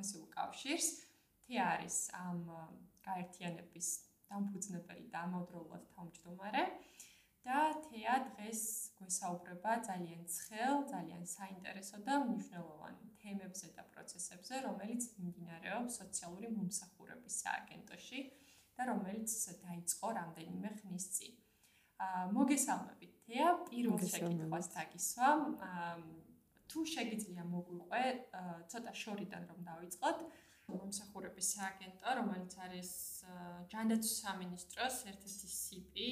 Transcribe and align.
პროფესიულ 0.00 0.28
კავშირს. 0.32 0.86
თია 1.44 1.64
არის 1.76 1.96
ამ 2.16 2.40
გაერთიანების 3.04 3.88
დამფუძნებელი 4.30 5.04
და 5.12 5.18
ამავდროულად 5.28 5.84
თავმჯდომარე. 5.94 6.64
და 7.40 7.72
თეა 7.88 8.14
დღეს 8.36 8.60
გვესაუბრება 9.00 9.72
ძალიან 9.88 10.22
ცხელ, 10.28 10.74
ძალიან 10.92 11.24
საინტერესო 11.24 11.96
და 12.04 12.14
მნიშვნელოვან 12.28 12.96
თემებზე 13.16 13.68
და 13.76 13.82
პროცესებზე, 13.92 14.54
რომელიც 14.68 15.02
მიმდინარეობს 15.16 15.96
სოციალური 16.00 16.48
მომსახურების 16.52 17.34
სააგენტოში 17.44 18.20
და 18.76 18.82
რომელიც 18.92 19.30
დაიწყო 19.64 20.08
რამდენიმე 20.20 20.70
ხნის 20.80 21.06
წინ. 21.16 21.32
აა 22.04 22.22
მოგესალმებით 22.36 23.12
თეა, 23.24 23.48
პირველ 23.72 24.04
შეკითხვას 24.12 24.66
დაგისვა. 24.76 25.28
თუ 26.70 26.84
შეგიძლია 26.94 27.44
მოგვიყვე 27.54 28.02
ცოტა 28.70 28.92
შორიდან 29.02 29.42
რომ 29.50 29.60
დავიწყოთ. 29.70 30.18
მომსახურების 30.70 31.46
სააგენტო, 31.56 32.10
რომელიც 32.20 32.52
არის 32.64 32.90
ჯანდაცვის 33.72 34.18
სამინისტროს 34.22 34.96
ერთ-ერთი 35.10 35.48
სიპი, 35.54 36.08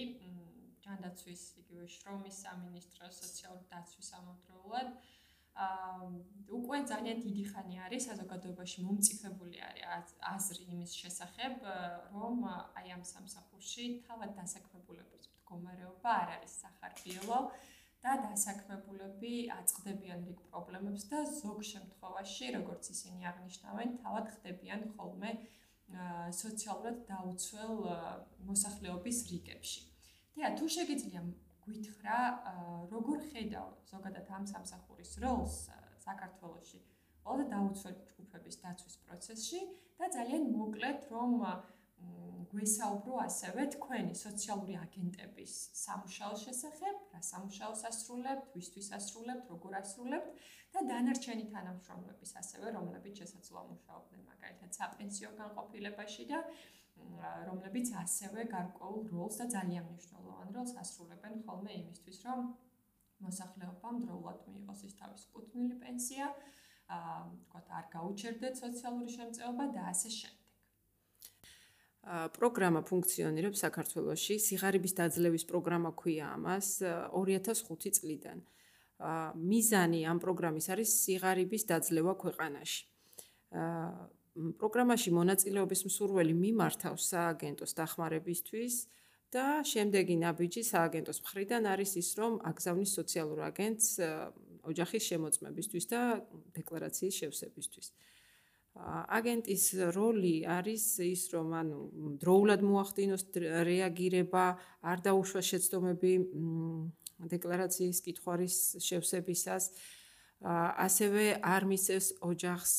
ჯანდაცვის 0.89 1.43
იგივე 1.63 1.87
შრომის 1.95 2.37
სამინისტროს 2.47 3.21
სოციალური 3.23 3.65
დაცვის 3.71 4.09
ამავდროულად 4.19 4.91
აა 5.59 6.09
უკვე 6.59 6.79
ძალიან 6.91 7.19
დიდი 7.27 7.45
ხანი 7.51 7.81
არის 7.87 8.05
საზოგადოებაში 8.09 8.85
მომწიფებული 8.87 9.59
არის 9.69 10.13
აზრი 10.33 10.67
იმის 10.75 10.93
შესახებ 11.03 11.67
რომ 12.15 12.45
აი 12.79 12.93
ამ 12.97 13.03
სამსახურში 13.13 13.87
თავად 14.07 14.37
დასაქმებულების 14.39 15.25
მდგომარეობა 15.33 16.15
არ 16.23 16.31
არის 16.37 16.55
სახარბიელო 16.63 17.41
და 18.05 18.13
დასაქმებულები 18.25 19.33
აწყდებიან 19.59 20.21
რიგ 20.29 20.41
პრობლემებს 20.51 21.07
და 21.13 21.23
ზოგ 21.41 21.63
შემთხვევაში 21.73 22.51
როგორც 22.57 22.91
ისინი 22.95 23.29
აღნიშნავენ 23.31 23.97
თავად 24.05 24.31
ხდებიან 24.35 24.85
ხოლმე 24.95 25.33
სოციალურად 26.43 26.97
დაუცველ 27.11 27.75
მოსახლეობის 28.49 29.19
რიგებში. 29.33 29.81
და 30.39 30.49
თუ 30.59 30.67
შეგიძლია 30.77 31.21
გვითხრა 31.65 32.19
როგორ 32.93 33.19
ხედავ 33.33 33.69
ზოგადად 33.93 34.29
ამ 34.37 34.45
სამსახურის 34.53 35.13
როლს 35.25 35.57
საქართველოში 36.05 36.79
ყველა 37.25 37.45
დაუცველი 37.55 38.03
ჯგუფების 38.11 38.57
დაცვის 38.63 38.97
პროცესში 39.05 39.61
და 39.99 40.07
ძალიან 40.17 40.45
მოკლედ 40.55 41.09
რომ 41.15 41.35
გვესაუბრო 42.53 43.17
ასევე 43.23 43.65
თქვენი 43.75 44.15
სოციალური 44.19 44.75
აგენტების 44.83 45.53
სამუშაოს 45.81 46.45
შესახებ, 46.47 47.03
რა 47.15 47.21
სამუშაოს 47.31 47.83
ასრულებთ, 47.91 48.47
ვისთვის 48.57 48.89
ასრულებთ, 48.99 49.51
როგორ 49.53 49.77
ასრულებთ 49.83 50.47
და 50.75 50.81
დანარჩენი 50.91 51.45
თანამშრომლების 51.53 52.33
ასევე 52.43 52.73
რომლებიც 52.79 53.21
შესაძლოა 53.23 53.65
მუშაობდნენ 53.73 54.23
მაგალითად 54.33 54.79
საპენსიო 54.81 55.31
განყოფილებაში 55.41 56.25
და 56.33 56.41
რომლებიც 57.49 57.93
ასევე 58.03 58.47
გარკვეულ 58.55 59.05
როლს 59.13 59.37
და 59.41 59.47
ძალიან 59.55 59.85
მნიშვნელოვან 59.91 60.49
როლს 60.57 60.73
ასრულებენ 60.83 61.35
ხოლმე 61.45 61.73
იმისთვის, 61.83 62.19
რომ 62.27 62.41
მოსახლეობამ 63.27 63.97
დროულად 64.05 64.41
მიიღოს 64.49 64.81
ის 64.89 64.95
თავის 65.01 65.23
კუთვნილი 65.35 65.79
პენსია, 65.85 66.27
აა 66.97 67.15
თქვათ 67.45 67.71
არ 67.79 67.87
გაუჩერდეთ 67.95 68.61
სოციალური 68.65 69.15
შემწეობა 69.17 69.65
და 69.77 69.87
ასე 69.93 70.11
შემდეგ. 70.19 70.38
პროგრამა 72.07 72.81
ფუნქციონირებს 72.89 73.59
საქართველოში, 73.65 74.39
სიღარიბის 74.41 74.95
დაძლევის 75.01 75.45
პროგრამა 75.51 75.91
ქვია 75.99 76.35
ამას 76.37 76.69
2005 77.13 77.91
წლიდან. 77.99 78.39
მიზანი 79.39 80.01
ამ 80.11 80.19
პროგრამის 80.19 80.67
არის 80.75 80.91
სიღარიბის 81.05 81.63
დაძლევა 81.71 82.15
ქვეყანაში. 82.23 82.83
პროგრამაში 84.39 85.11
მონაწილეობის 85.19 85.81
მსურველი 85.89 86.35
მიმართავს 86.35 87.03
სააგენტოს 87.13 87.73
დახმარებისთვის 87.75 88.75
და 89.35 89.47
შემდეგი 89.67 90.17
ნაბიჯი 90.25 90.63
სააგენტოს 90.73 91.19
მხრიდან 91.25 91.63
არის 91.73 91.91
ის, 92.01 92.09
რომ 92.19 92.33
აგზავნის 92.51 92.91
სოციალურ 92.99 93.39
აგენტს 93.51 93.87
ოჯახის 94.71 95.03
შემოწმებისთვის 95.11 95.85
და 95.93 96.01
დეკლარაციის 96.57 97.15
შევსებისთვის. 97.21 97.87
აგენტის 98.87 99.65
როლი 99.95 100.35
არის 100.47 100.85
ის, 101.03 101.23
რომ 101.35 101.53
ანუ 101.61 101.79
დროულად 102.23 102.63
მოახდინოს 102.63 103.25
რეაგირება, 103.67 104.45
არ 104.83 104.99
დაუშვას 105.07 105.47
შეცდომები 105.51 106.13
დეკლარაციის 107.33 107.99
კითხვარის 108.07 108.57
შევსებისას, 108.79 109.71
ასევე 110.39 111.43
არ 111.43 111.67
მისცეს 111.67 112.07
ოჯახს 112.23 112.75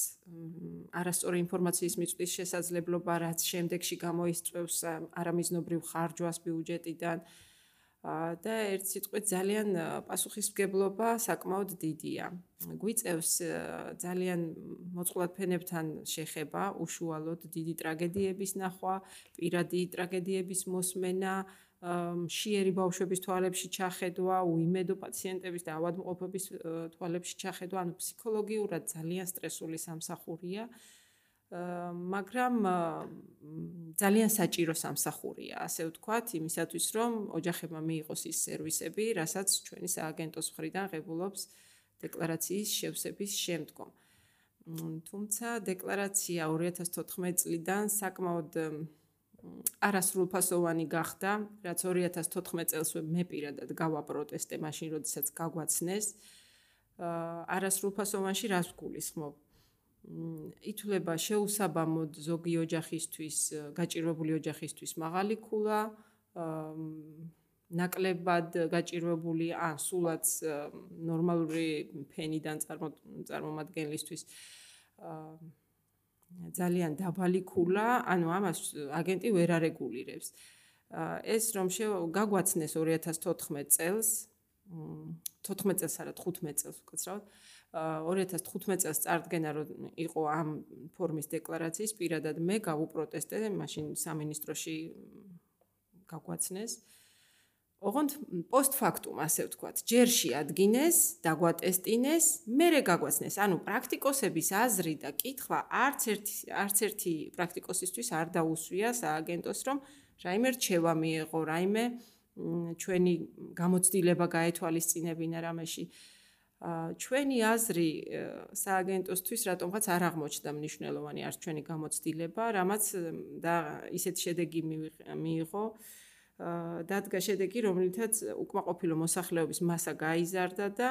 არასწორი 0.96 1.38
ინფორმაციის 1.44 1.96
მიწვლის 2.00 2.32
შესაძლებლობა, 2.40 3.14
რაც 3.28 3.44
შემდეგში 3.44 3.96
გამოიწვევს 4.00 4.78
არამიზნობრივ 5.20 5.80
ხარჯვას 5.92 6.38
ბიუჯეტიდან. 6.48 7.18
და 8.04 8.54
ერთ 8.74 8.86
სიტყვით 8.88 9.26
ძალიან 9.28 9.68
პასუხისმგებლობა 10.08 11.08
საკმაოდ 11.20 11.72
დიდია. 11.84 12.32
გვიწევს 12.80 13.32
ძალიან 14.00 14.40
მოწყვლად 14.96 15.32
ფენებთან 15.36 15.86
შეხება, 16.08 16.80
უშუალოდ 16.80 17.42
დიდი 17.52 17.74
ტრაგედიების 17.82 18.52
ნახვა, 18.56 18.96
პირადი 19.36 19.82
ტრაგედიების 19.96 20.62
მოსმენა, 20.72 21.34
მშიერი 21.80 22.72
ბავშვების 22.76 23.20
თვალებში 23.24 23.68
ჩახედვა, 23.72 24.38
უიმედო 24.44 24.96
პაციენტების 25.00 25.64
და 25.64 25.72
ავადმყოფების 25.80 26.46
თვალებში 26.96 27.36
ჩახედვა, 27.44 27.78
ანუ 27.84 27.94
ფსიქოლოგიურად 28.00 28.84
ძალიან 28.96 29.28
სტრესული 29.32 29.78
სამსახურია. 29.80 30.68
მაგრამ 31.50 32.56
ძალიან 33.98 34.30
საჭირო 34.30 34.74
სამსახურია, 34.78 35.66
ასე 35.66 35.90
ვთქვათ, 35.90 36.38
იმისათვის 36.38 36.86
რომ 36.94 37.12
ოჯახებმა 37.34 37.82
მიიღოს 37.90 38.22
ის 38.30 38.38
სერვისები, 38.46 39.06
რასაც 39.18 39.50
ჩვენი 39.66 39.90
სააგენტოს 39.90 40.48
მხრიდან 40.54 40.86
ღებულობს 40.94 41.42
დეკლარაციის 42.06 42.70
შევსების 42.70 43.32
შემდგომ. 43.34 43.90
თუმცა 45.10 45.48
დეკლარაცია 45.66 46.46
2014 46.54 47.42
წლიდან 47.42 47.90
საკმაოდ 47.90 48.54
არასრულფასოვანი 49.82 50.86
გახდა, 50.86 51.32
რაც 51.66 51.80
2014 51.82 52.70
წელს 52.70 52.90
მე 53.10 53.24
პირადად 53.26 53.70
გავა 53.74 54.06
პროტესტე 54.06 54.56
მაშინ, 54.62 54.88
როდესაც 55.00 55.26
გაგვაცნეს. 55.34 56.06
აა 57.00 57.48
არასრულფასოვანში 57.58 58.46
რას 58.54 58.70
გულისხმობ? 58.78 59.49
ითვლება 60.72 61.14
შეუსაბამოდ 61.20 62.12
ზოგი 62.18 62.54
ოჯახისთვის, 62.66 63.38
გაჭირვებული 63.78 64.32
ოჯახისთვის 64.40 64.92
მაღალი 65.04 65.36
ქულა, 65.38 65.80
ნაკლებად 67.70 68.50
გაჭირვებული 68.74 69.48
ან 69.54 69.76
სულაც 69.78 70.26
ნორმალური 71.10 71.68
ფენიდან 72.10 72.58
წარმომადგენლისთვის 73.30 74.22
ძალიან 76.58 76.92
დაბალი 76.98 77.42
ქულა, 77.46 77.88
ანუ 78.10 78.28
ამას 78.38 78.60
აგენტი 79.00 79.30
ვერ 79.38 79.50
არეგულირებს. 79.58 80.28
ეს 81.22 81.46
რომ 81.54 81.68
გაგვაცნეს 82.18 82.74
2014 82.74 83.70
წელს, 83.70 84.10
14 85.46 85.78
წელს 85.78 85.96
არა 86.02 86.14
15 86.18 86.58
წელს 86.58 86.78
უკაცრავად, 86.82 87.24
2015 87.70 88.82
წელს 88.82 89.00
წარდგენა 89.06 89.50
რომ 89.54 89.90
იყო 89.94 90.22
ამ 90.26 90.48
ფორმის 90.98 91.30
დეკლარაციის 91.30 91.94
პირადად 92.02 92.42
მე 92.42 92.58
გავუპროტესტე, 92.66 93.46
მაშინ 93.54 93.94
სამინისტროში 93.94 94.78
გაგვაცნეს. 96.10 96.72
ოღონდ 97.80 98.12
პოსტფაქტუმ 98.52 99.18
ასე 99.24 99.42
ვთქვათ, 99.48 99.78
ჯერში 99.88 100.30
ადგინეს, 100.36 100.98
დაგვატესტინეს, 101.24 102.26
მერე 102.50 102.82
გაგვაცნეს. 102.90 103.36
ანუ 103.40 103.56
პრაქტიკოსების 103.64 104.50
აზრი 104.66 104.94
და 105.06 105.10
კითხვა 105.16 105.60
არც 105.70 106.02
ერთი 106.14 106.34
არც 106.52 106.78
ერთი 106.90 107.14
პრაქტიკოსისთვის 107.38 108.10
არ 108.20 108.28
დაუსვია 108.36 108.90
სააგენტოს, 109.00 109.60
რომ 109.70 109.78
რაიმე 110.26 110.50
რჩევა 110.58 110.94
მიიღო, 111.02 111.40
რაიმე 111.54 111.84
ჩვენი 112.82 113.14
გამოცდილება 113.62 114.26
გაეთვალისწინებინა 114.28 115.38
რამეში. 115.40 115.84
ა 115.88 116.19
ჩვენი 116.60 117.38
აზრი 117.40 117.90
სააგენტოსთვის 118.52 119.42
რატომღაც 119.48 119.86
არ 119.96 120.04
აღმოჩნდა 120.12 120.50
მნიშვნელოვანი 120.60 121.22
არც 121.24 121.38
ჩვენი 121.40 121.62
გამოცდილება, 121.64 122.44
რამაც 122.60 122.84
და 123.40 123.56
ისეთ 123.96 124.16
შედეგი 124.20 124.62
მიიღო. 125.24 125.64
დადგა 126.88 127.20
შედეგი, 127.20 127.60
რომლითაც 127.68 128.14
უკმაყოფილო 128.44 128.96
მოსახლეობის 128.96 129.60
მასა 129.60 129.94
გაიზარდა 130.04 130.66
და 130.76 130.90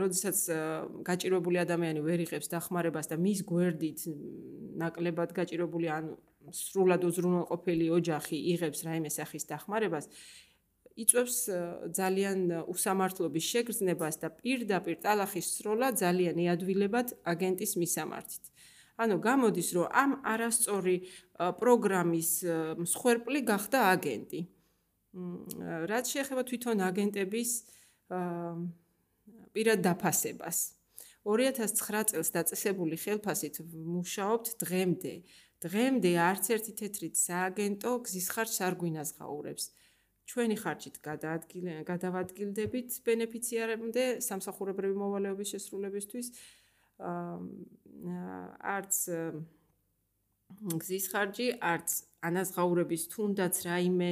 როდესაც 0.00 0.38
გაჭირებული 1.06 1.56
ადამიანი 1.60 2.00
ვერ 2.04 2.24
იღებს 2.26 2.50
დახმარებას 2.52 3.06
და 3.12 3.16
მის 3.16 3.40
გვერდით 3.46 4.00
ნაკლებად 4.80 5.30
გაჭირებული 5.36 5.86
ან 5.88 6.04
სრულად 6.50 7.04
უზრუნველყოფილი 7.06 7.86
ოჯახი 7.94 8.36
იღებს 8.56 8.80
რაიმე 8.88 9.10
სახის 9.12 9.44
დახმარებას, 9.46 10.10
იწევს 10.96 11.36
ძალიან 11.94 12.66
უსამართლობის 12.66 13.44
შეგრძნებას 13.52 14.16
და 14.22 14.28
პირდაპირ 14.30 14.96
ტალახის 15.04 15.46
სროლა 15.58 15.94
ძალიან 15.94 16.36
იადვილებად 16.38 17.14
აგენტის 17.24 17.72
მისამართით. 17.78 18.44
ანუ 19.00 19.16
გამოდის, 19.16 19.68
რომ 19.76 19.86
ამ 19.96 20.10
არასწორი 20.28 20.96
პროგრამის 21.60 22.30
მსხვერპლი 22.84 23.40
გახდა 23.48 23.78
აგენტი. 23.94 24.40
რაც 25.90 26.04
შეეხება 26.12 26.42
თვითონ 26.50 26.76
აგენტების 26.90 27.50
პირად 29.54 29.80
დაფასებას. 29.86 30.58
2009 31.24 32.12
წელს 32.12 32.28
დაწესებული 32.32 32.96
ხელფასით 32.96 33.60
მუშაობთ 33.64 34.46
დღემდე. 34.62 35.14
დღემდე 35.60 36.10
არც 36.16 36.44
ერთი 36.56 36.72
თეთრით 36.80 37.14
სააგენტო 37.20 37.90
გზის 38.04 38.26
ხარჯს 38.32 38.58
არ 38.64 38.74
გვინაზღაურებს. 38.80 39.64
ჩვენი 40.30 40.56
ხარჯით 40.62 40.96
გადავადგილდებით 41.90 42.98
ბენეფიციარებამდე 43.06 44.04
სამსახურებრივი 44.22 44.96
მოვალეობის 45.02 45.52
შესრულებისთვის. 45.54 46.26
არც 48.76 48.94
გზის 50.82 51.04
ხარჯი, 51.10 51.46
არც 51.72 51.88
ანაზღაურების 52.30 53.02
თუნდაც 53.10 53.54
რაიმე 53.66 54.10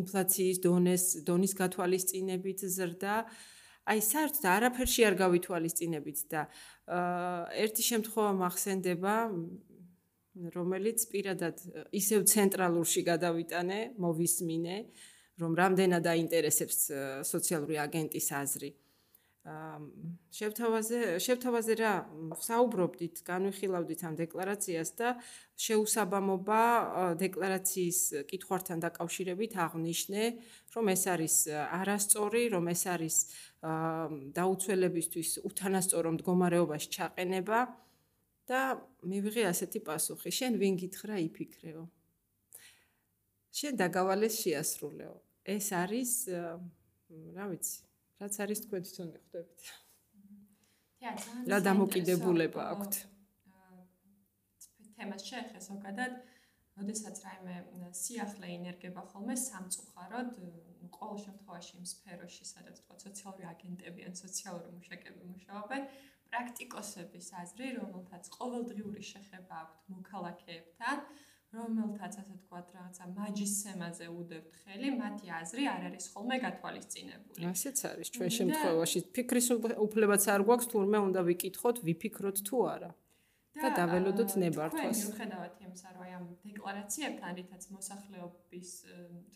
ინფლაციის 0.00 0.58
დონეს 0.64 1.04
დონის 1.28 1.52
გათვალისწინებით 1.60 2.60
ზრდა. 2.76 3.16
აი 3.82 3.98
საერთოდ 4.06 4.44
არაფერში 4.46 5.02
არ 5.08 5.14
გავითვალისწინებით 5.18 6.18
და 6.30 6.46
ერთი 7.64 7.82
შემთხვევა 7.90 8.32
მახსენდება 8.38 9.14
რომელიც 10.34 11.04
პირადად 11.12 11.60
ისევ 11.92 12.24
ცენტრალურში 12.24 13.02
გადავიტანე, 13.04 13.80
მოვისმინე, 14.00 14.76
რომ 15.40 15.52
რამდენად 15.56 16.06
აინტერესებს 16.06 16.78
სოციალური 17.28 17.76
აგენტის 17.82 18.28
აზრი. 18.32 18.70
შევთავაზე 19.42 20.98
შევთავაზე 21.18 21.74
რა 21.80 21.92
საუბრობდით, 22.46 23.22
განვიხილავდით 23.26 24.00
ამ 24.06 24.14
დეკლარაციას 24.20 24.90
და 24.94 25.08
შეუსაბამობა 25.58 26.60
დეკლარაციის 27.18 27.98
კითხვართან 28.30 28.78
დაკავშირებით 28.86 29.52
აღნიშნე, 29.66 30.22
რომ 30.78 30.84
ეს 30.94 31.02
არის 31.10 31.34
არასწორი, 31.58 32.42
რომ 32.54 32.64
ეს 32.70 32.82
არის 32.94 33.16
დაუცველებისთვის 34.38 35.30
უთანასწორო 35.42 36.08
მდგომარეობაში 36.22 36.88
ჩაყენება 37.02 37.58
და 38.48 38.60
მივიღე 39.06 39.44
ასეთი 39.52 39.80
პასუხი: 39.86 40.30
შენ 40.38 40.52
ვინ 40.60 40.74
გითხრა 40.82 41.16
იფიქრეო? 41.28 41.84
შენ 43.52 43.72
დაგავალეს 43.82 44.34
შეასრულეო. 44.42 45.14
ეს 45.42 45.66
არის 45.74 46.12
რა 47.36 47.44
ვიცი, 47.50 47.78
რაც 48.22 48.34
არის 48.42 48.58
თქვენ 48.64 48.82
თვითონ 48.86 49.08
მიხვდებით. 49.14 49.60
რა 51.50 51.58
დამოკიდებულება 51.66 52.62
აქვთ? 52.72 52.94
თემას 54.96 55.22
შეეხე 55.26 55.58
ზოგადად, 55.66 56.12
როდესაც 56.78 57.16
რაიმე 57.26 57.56
სიახლე 58.02 58.46
ინერგება 58.56 59.02
ხოლმე 59.10 59.34
სამწუხაროდ, 59.34 60.28
ну, 60.80 60.86
ყოველ 60.94 61.18
შემთხვევაში 61.26 61.72
იმ 61.80 61.86
სფეროში, 61.92 62.44
სადაც 62.46 62.76
თქვა 62.80 62.96
სოციალური 63.06 63.44
აგენტები 63.52 64.00
ან 64.08 64.14
სოციალური 64.22 64.70
მუშაკები 64.78 65.22
მუშაობენ, 65.32 65.82
პრაქტიკოსების 66.32 67.26
აზრი, 67.42 67.68
რომელთაც 67.80 68.24
ყოველდღიური 68.36 69.02
შეხება 69.12 69.54
აქვთ 69.62 69.80
მოქალაქეებთან, 69.94 70.96
რომელთაც 71.52 72.14
ასე 72.22 72.34
თქვათ, 72.40 72.68
რაღაცა 72.76 73.04
მაჯისემაზე 73.16 74.06
უდევთ 74.08 74.52
ხელი, 74.64 74.88
მათი 74.96 75.26
აზრი 75.40 75.62
არ 75.74 75.82
არის 75.92 76.06
ხოლმე 76.12 76.36
გათვალისწინებული. 76.44 77.44
ასეც 77.52 77.78
არის 77.92 78.08
ჩვენ 78.16 78.30
შემთხვევაში. 78.38 78.98
ფიქრის 79.16 79.46
უფლებაც 79.86 80.22
არ 80.34 80.40
გვაქვს, 80.48 80.70
თურმე 80.72 80.98
უნდა 81.08 81.20
ვიკითხოთ, 81.28 81.76
ვიფიქროთ 81.86 82.38
თუ 82.48 82.56
არა. 82.74 82.90
და 83.52 83.68
დაველოდოთ 83.76 84.30
ნებართვას. 84.42 84.96
თქვენ 84.96 85.04
მიუხედავად 85.04 85.52
იმისა, 85.64 85.88
რომ 85.92 86.02
აი 86.04 86.12
ამ 86.16 86.24
დეკლარაციებთან 86.44 87.32
რითაც 87.40 87.62
მოსახლეობის, 87.76 88.70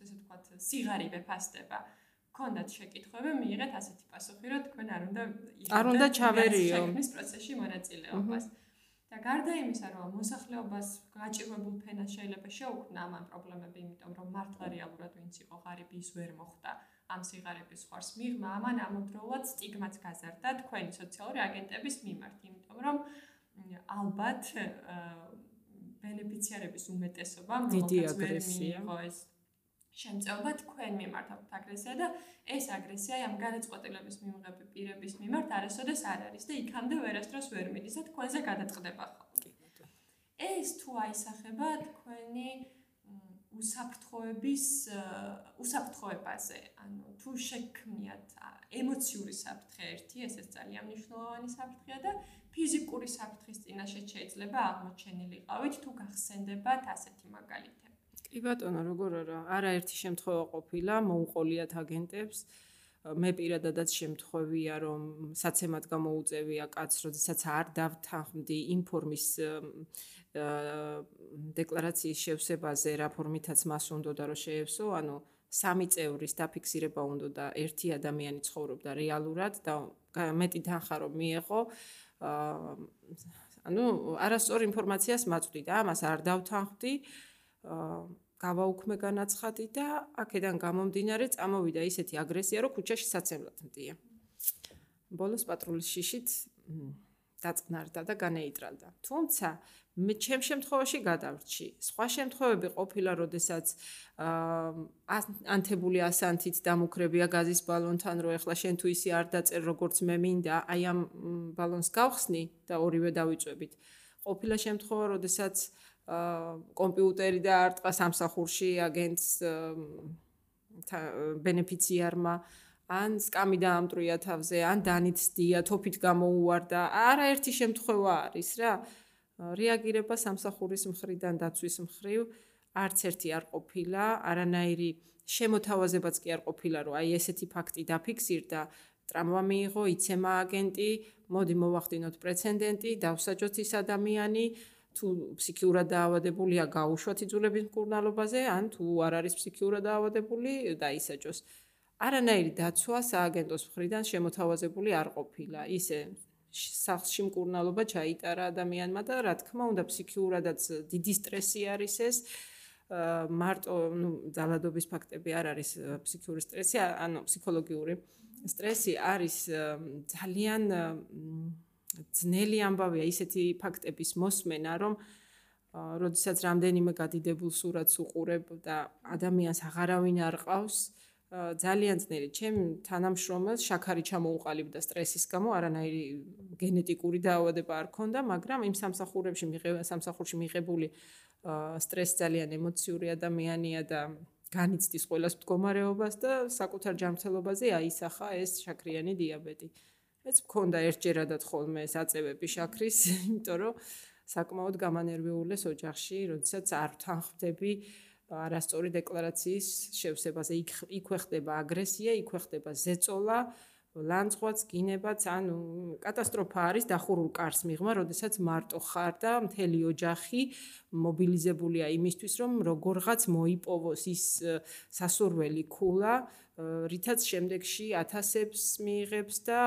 ესე 0.03 0.17
თქვათ, 0.25 0.45
სიღარიბე 0.69 1.21
ფასდება, 1.29 1.79
ქონდათ 2.37 2.69
შეკითხვები, 2.77 3.31
მიიღეთ 3.41 3.73
ასეთი 3.81 4.05
პასუხი, 4.13 4.47
რომ 4.53 4.63
თქვენ 4.69 4.89
არ 4.97 5.03
უნდა 5.09 5.23
არ 5.79 5.85
უნდა 5.93 6.07
ჩავერიო. 6.19 6.77
შექმნის 6.77 7.09
პროცესში 7.17 7.53
მონაწილეობას. 7.63 8.45
და 9.11 9.19
გარდა 9.23 9.53
იმისა, 9.63 9.89
რომ 9.95 10.09
მოსახლეობას 10.19 10.89
გაჭირვებულ 11.17 11.75
ფენას 11.83 12.11
შეიძლება 12.17 12.49
შეუქმნა 12.59 13.01
ამ 13.07 13.25
პრობლემები, 13.31 13.79
იმიტომ 13.87 14.13
რომ 14.19 14.29
მართლა 14.37 14.67
რეალურად 14.75 15.13
ვინც 15.19 15.35
იყო 15.43 15.57
ღარიბი 15.65 15.97
ის 16.03 16.11
ვერ 16.17 16.31
მოხდა 16.41 16.71
ამ 17.15 17.23
სიგარების 17.29 17.83
ხარს 17.89 18.11
მიღმა, 18.19 18.49
ამან 18.59 18.77
ამავდროულად 18.87 19.45
სტიგმაც 19.53 19.95
გაზარდა 20.05 20.49
თქვენი 20.61 20.91
სოციალური 21.01 21.41
აგენტების 21.47 21.97
მიმართ, 22.07 22.37
იმიტომ 22.51 22.79
რომ 22.87 22.97
ალბათ 23.99 24.43
ბენეფიციარების 26.03 26.85
უმეტესობა 26.95 27.55
რომელსაც 27.63 28.19
ვერ 28.21 28.37
მიიღო 28.51 28.97
ეს 29.07 29.17
შემწეობა 30.03 30.51
თქვენ 30.63 30.99
მიმართავთ 31.01 31.53
აგრესია 31.59 31.95
და 32.01 32.09
ეს 32.57 32.67
აგრესია 32.77 33.21
ამ 33.27 33.35
განაცხადების 33.43 34.17
მიმღები 34.23 34.65
პირების 34.77 35.15
მიმართ 35.23 35.55
არასოდეს 35.59 36.03
არ 36.13 36.25
არის 36.31 36.49
და 36.51 36.59
იქამდე 36.63 36.97
ვერასდროს 37.05 37.49
ვერ 37.57 37.71
მიდის 37.77 37.99
და 37.99 38.03
თქვენზე 38.11 38.39
გადაწყდება 38.51 39.05
ხოლმე. 39.17 39.37
ეს 40.37 40.69
თუ 40.81 40.91
აისახება 41.01 41.69
თქვენი 41.83 42.49
უსაფრთხოების 43.61 44.65
უსაფრთხოებაზე, 45.65 46.59
ანუ 46.85 47.15
თუ 47.23 47.31
შექმნიათ 47.49 48.35
ემოციური 48.81 49.35
საფრთხე 49.41 49.85
ერთი, 49.95 50.25
ესეც 50.29 50.47
ძალიან 50.57 50.85
მნიშვნელოვანი 50.91 51.49
საფრთხეა 51.57 51.99
და 52.05 52.13
ფიზიკური 52.53 53.09
საფრთხის 53.17 53.63
წინაშე 53.65 54.01
შეიძლება 54.13 54.59
აღმოჩენილიყავით 54.71 55.75
თუ 55.87 55.91
გახსენდებათ 56.03 56.83
ასეთი 56.95 57.27
მაგალითი. 57.37 57.86
კი 58.33 58.41
ბატონო, 58.45 58.81
როგორ 58.87 59.19
არა? 59.23 59.39
არაერთი 59.57 59.97
შემთხვევა 60.03 60.45
ყოფილა, 60.53 60.95
მოუყოლიათ 61.11 61.73
აგენტებს. 61.83 62.39
მე 63.07 63.31
პირადადაც 63.39 63.91
შემთხვევია, 64.01 64.75
რომ 64.83 65.03
საცემად 65.39 65.85
გამოუწევია 65.87 66.65
კაცს, 66.75 66.99
როდესაც 67.07 67.41
არ 67.59 67.67
დავთანხმდი 67.79 68.59
ინფორმის 68.77 69.27
დეკლარაციის 71.61 72.19
შევსებაზე, 72.27 72.91
რა 72.99 73.09
ფორმითაც 73.15 73.61
მას 73.71 73.85
უნდა 73.95 74.13
და 74.19 74.25
რომ 74.27 74.39
შეევსო, 74.43 74.87
ანუ 74.99 75.17
სამი 75.57 75.87
წევრის 75.95 76.35
დაფიქსირება 76.41 77.03
უნდა 77.07 77.29
და 77.39 77.47
ერთი 77.55 77.93
ადამიანი 77.97 78.41
ცხოვრობდა 78.49 78.91
რეალურად 78.99 79.61
და 79.67 79.75
მეტი 80.41 80.61
თანხა 80.67 80.97
რომ 81.05 81.13
მიეღო 81.21 81.61
ანუ 83.71 83.85
არასწორ 84.27 84.67
ინფორმაციას 84.67 85.27
მაწვდი 85.33 85.63
და 85.69 85.75
ამას 85.83 86.03
არ 86.11 86.21
დავთანხმდი 86.29 86.93
გავაუქმე 88.37 88.97
განაცხადი 89.01 89.65
და 89.77 89.87
აქედან 90.23 90.57
გამომდინარე 90.61 91.27
წამოვიდა 91.37 91.83
ისეთი 91.91 92.15
აგრესია, 92.23 92.59
რომ 92.65 92.75
ქუჩაში 92.77 93.07
საცემლად 93.09 93.57
მდია. 93.67 93.95
ბოლოს 95.17 95.43
პატრულის 95.49 95.89
შიშით 95.95 96.29
დაწყნარდა 97.45 98.01
და 98.09 98.15
განეიტრალდა. 98.25 98.89
თუმცა 99.07 99.49
მე 99.97 100.15
ჩემ 100.21 100.43
შემთხვევაში 100.49 100.99
გადავრჩი. 101.09 101.67
სხვა 101.89 102.07
შემთხვევები 102.17 102.69
ყოფილა, 102.77 103.13
როდესაც 103.23 103.67
აა 104.21 105.21
ანთებული 105.57 105.99
ასანთით 106.11 106.57
დამუქრებია 106.69 107.27
გაზის 107.33 107.61
ბალონთან, 107.69 108.17
რომ 108.25 108.33
ეხლა 108.39 108.55
შენ 108.63 108.75
თუ 108.81 108.87
ისი 108.93 109.09
არ 109.19 109.27
დაწერ 109.35 109.61
როგორც 109.71 109.97
მე 110.09 110.17
მინდა, 110.25 110.57
აი 110.73 110.83
ამ 110.93 111.01
ბალონს 111.57 111.89
გავხსნი 111.97 112.43
და 112.69 112.75
ორივე 112.87 113.11
დავიწვევით. 113.19 113.73
ყოფილა 114.27 114.57
შემთხვევა, 114.67 115.05
როდესაც 115.15 115.57
კომპიუტერი 116.07 117.41
და 117.43 117.55
არტყა 117.67 117.91
სამსახურში 118.01 118.71
აგენტს 118.87 119.27
ბენეფიციარმა. 121.43 122.35
ან 122.87 123.19
სკამი 123.19 123.59
დაამტრია 123.59 124.17
თავზე, 124.23 124.59
ან 124.63 124.79
დანიცდია, 124.87 125.59
თოფით 125.67 125.97
გამოუვარდა. 126.07 126.81
არაერთი 127.11 127.53
შემთხვევა 127.61 128.15
არის 128.31 128.51
რა. 128.63 128.73
რეაგირება 129.59 130.15
სამსახურის 130.15 130.83
მხრიდან 130.95 131.35
დაცვის 131.43 131.77
მხრივ. 131.83 132.21
არც 132.77 132.99
ერთი 133.11 133.29
არ 133.35 133.45
ყოფილა, 133.51 134.05
არანაირი 134.31 134.91
შემოთავაზებაც 135.27 136.17
კი 136.23 136.29
არ 136.37 136.41
ყოფილა, 136.47 136.79
რომ 136.87 136.95
აი 137.01 137.09
ესეთი 137.19 137.47
ფაქტი 137.51 137.83
დაფიქსირდა, 137.91 138.61
ტრამვა 139.11 139.43
მიიღო, 139.51 139.83
იცემა 139.97 140.31
აგენტი, 140.45 140.91
მოდი 141.35 141.55
მოვახდინოთ 141.63 142.15
პრეცედენტი, 142.23 142.91
დავსაჯოთ 143.03 143.55
ის 143.65 143.71
ადამიანი, 143.83 144.45
თუ 144.97 145.07
ფსიქიურად 145.41 145.87
დაავადებულია 145.93 146.65
გაუშვათ 146.77 147.19
იძულების 147.27 147.65
მკურნალობაზე 147.69 148.41
ან 148.57 148.65
თუ 148.75 148.85
არ 149.07 149.13
არის 149.21 149.35
ფსიქიურად 149.39 149.83
დაავადებული 149.89 150.53
დაისაჯოს 150.83 151.39
არანაირი 151.97 152.53
დაცვა 152.61 152.99
სააგენტოს 153.11 153.63
მხრიდან 153.71 154.03
შემოთავაზებული 154.13 154.91
არ 155.01 155.09
ყოფილა. 155.17 155.61
ისე 155.79 155.99
სახლში 156.57 157.23
მკურნალობა 157.29 157.83
ჩაიტარა 157.93 158.45
ადამიანმა 158.53 159.03
და 159.09 159.17
რა 159.25 159.35
თქმა 159.41 159.65
უნდა 159.73 159.83
ფსიქიურადაც 159.91 160.61
დიდი 160.93 161.13
სტრესი 161.21 161.61
არის 161.75 161.97
ეს. 162.09 162.17
მარტო 162.87 163.77
ნუ 164.01 164.11
ძალადობის 164.37 164.87
ფაქტები 164.93 165.31
არ 165.35 165.47
არის 165.53 165.71
ფსიქიური 166.07 166.41
სტრესი, 166.47 166.77
ანუ 167.05 167.19
ფსიქოლოგიური 167.27 167.95
სტრესი 168.47 168.93
არის 169.13 169.37
ძალიან 170.15 170.63
ძნელი 172.13 172.59
ამბავია 172.69 173.05
ისეთი 173.13 173.43
ფაქტების 173.63 174.11
მოსმენა, 174.23 174.73
რომ 174.83 174.95
როდესაც 175.77 176.37
რამდენიმე 176.41 176.93
გადიდებულ 176.97 177.51
სურათს 177.53 177.95
უყურებ 178.05 178.45
და 178.65 178.77
ადამიანს 179.17 179.61
აღარავინ 179.69 180.19
არ 180.29 180.37
ყავს, 180.45 180.79
ძალიან 181.37 181.99
ძნელი. 182.01 182.29
ჩემ 182.39 182.57
თანამშრომელს 182.87 183.61
შაქარი 183.69 184.03
ჩამოუყალიბდა 184.07 184.79
სტრესის 184.79 185.25
გამო, 185.27 185.49
არანაირი 185.59 186.03
გენეტიკური 186.63 187.19
დაავადება 187.19 187.73
არ 187.83 187.89
ქონდა, 187.97 188.19
მაგრამ 188.23 188.61
იმ 188.71 188.75
სამსახურებში 188.79 189.47
მიღება 189.51 189.83
სამსახურში 189.91 190.37
მიღებული 190.39 190.87
სტრესი 191.83 192.15
ძალიან 192.23 192.49
ემოციური 192.59 193.07
ადამიანია 193.17 193.83
და 193.91 194.01
განიცდის 194.55 195.05
ყოველას 195.11 195.35
მდგომარეობას 195.43 196.15
და 196.23 196.33
საკუთარ 196.47 196.95
ჯანმრთელობაზე 197.03 197.67
აისახა 197.81 198.29
ეს 198.39 198.63
შაქრიანი 198.63 199.13
დიაბეტი. 199.19 199.69
მეც 200.27 200.43
მქონდა 200.43 200.79
ერთჯერადად 200.91 201.45
ხოლმე 201.47 201.85
საწევები 201.87 202.49
შაქრის, 202.51 202.97
იმიტომ 203.31 203.59
რომ 203.63 203.75
საკმაოდ 204.27 204.77
გამანერვიულეს 204.83 205.63
ოჯახში, 205.71 206.19
როდესაც 206.33 206.73
არ 206.75 206.97
თანხმდები 207.05 207.73
არასწორი 208.35 208.91
დეკლარაციის 208.97 209.69
შევსებაზე. 209.95 210.59
იქვე 210.99 211.19
ხდება 211.23 211.61
აგრესია, 211.63 212.17
იქვე 212.27 212.39
ხდება 212.43 212.75
ზეწოლა, 212.75 213.39
ლანძღვაც, 213.97 214.65
გინებაც, 214.69 215.27
ანუ 215.33 215.59
კატასტროფა 216.05 216.61
არის 216.71 216.85
დახურულ 216.91 217.29
კარს 217.33 217.65
მიღმა, 217.69 217.93
როდესაც 218.01 218.39
მარტო 218.39 218.81
ხარ 218.85 219.15
და 219.23 219.33
მთელი 219.49 219.81
ოჯახი 219.93 220.41
მობილიზებულია 220.93 221.87
იმისთვის, 221.97 222.35
რომ 222.43 222.53
როგორღაც 222.69 223.21
მოიპოვოს 223.33 224.03
ის 224.13 224.25
სასურველი 224.99 225.65
ქულა, 225.73 226.15
რითაც 226.93 227.21
შემდეგში 227.25 227.87
ათასებს 228.03 228.63
მიიღებს 228.85 229.37
და 229.49 229.61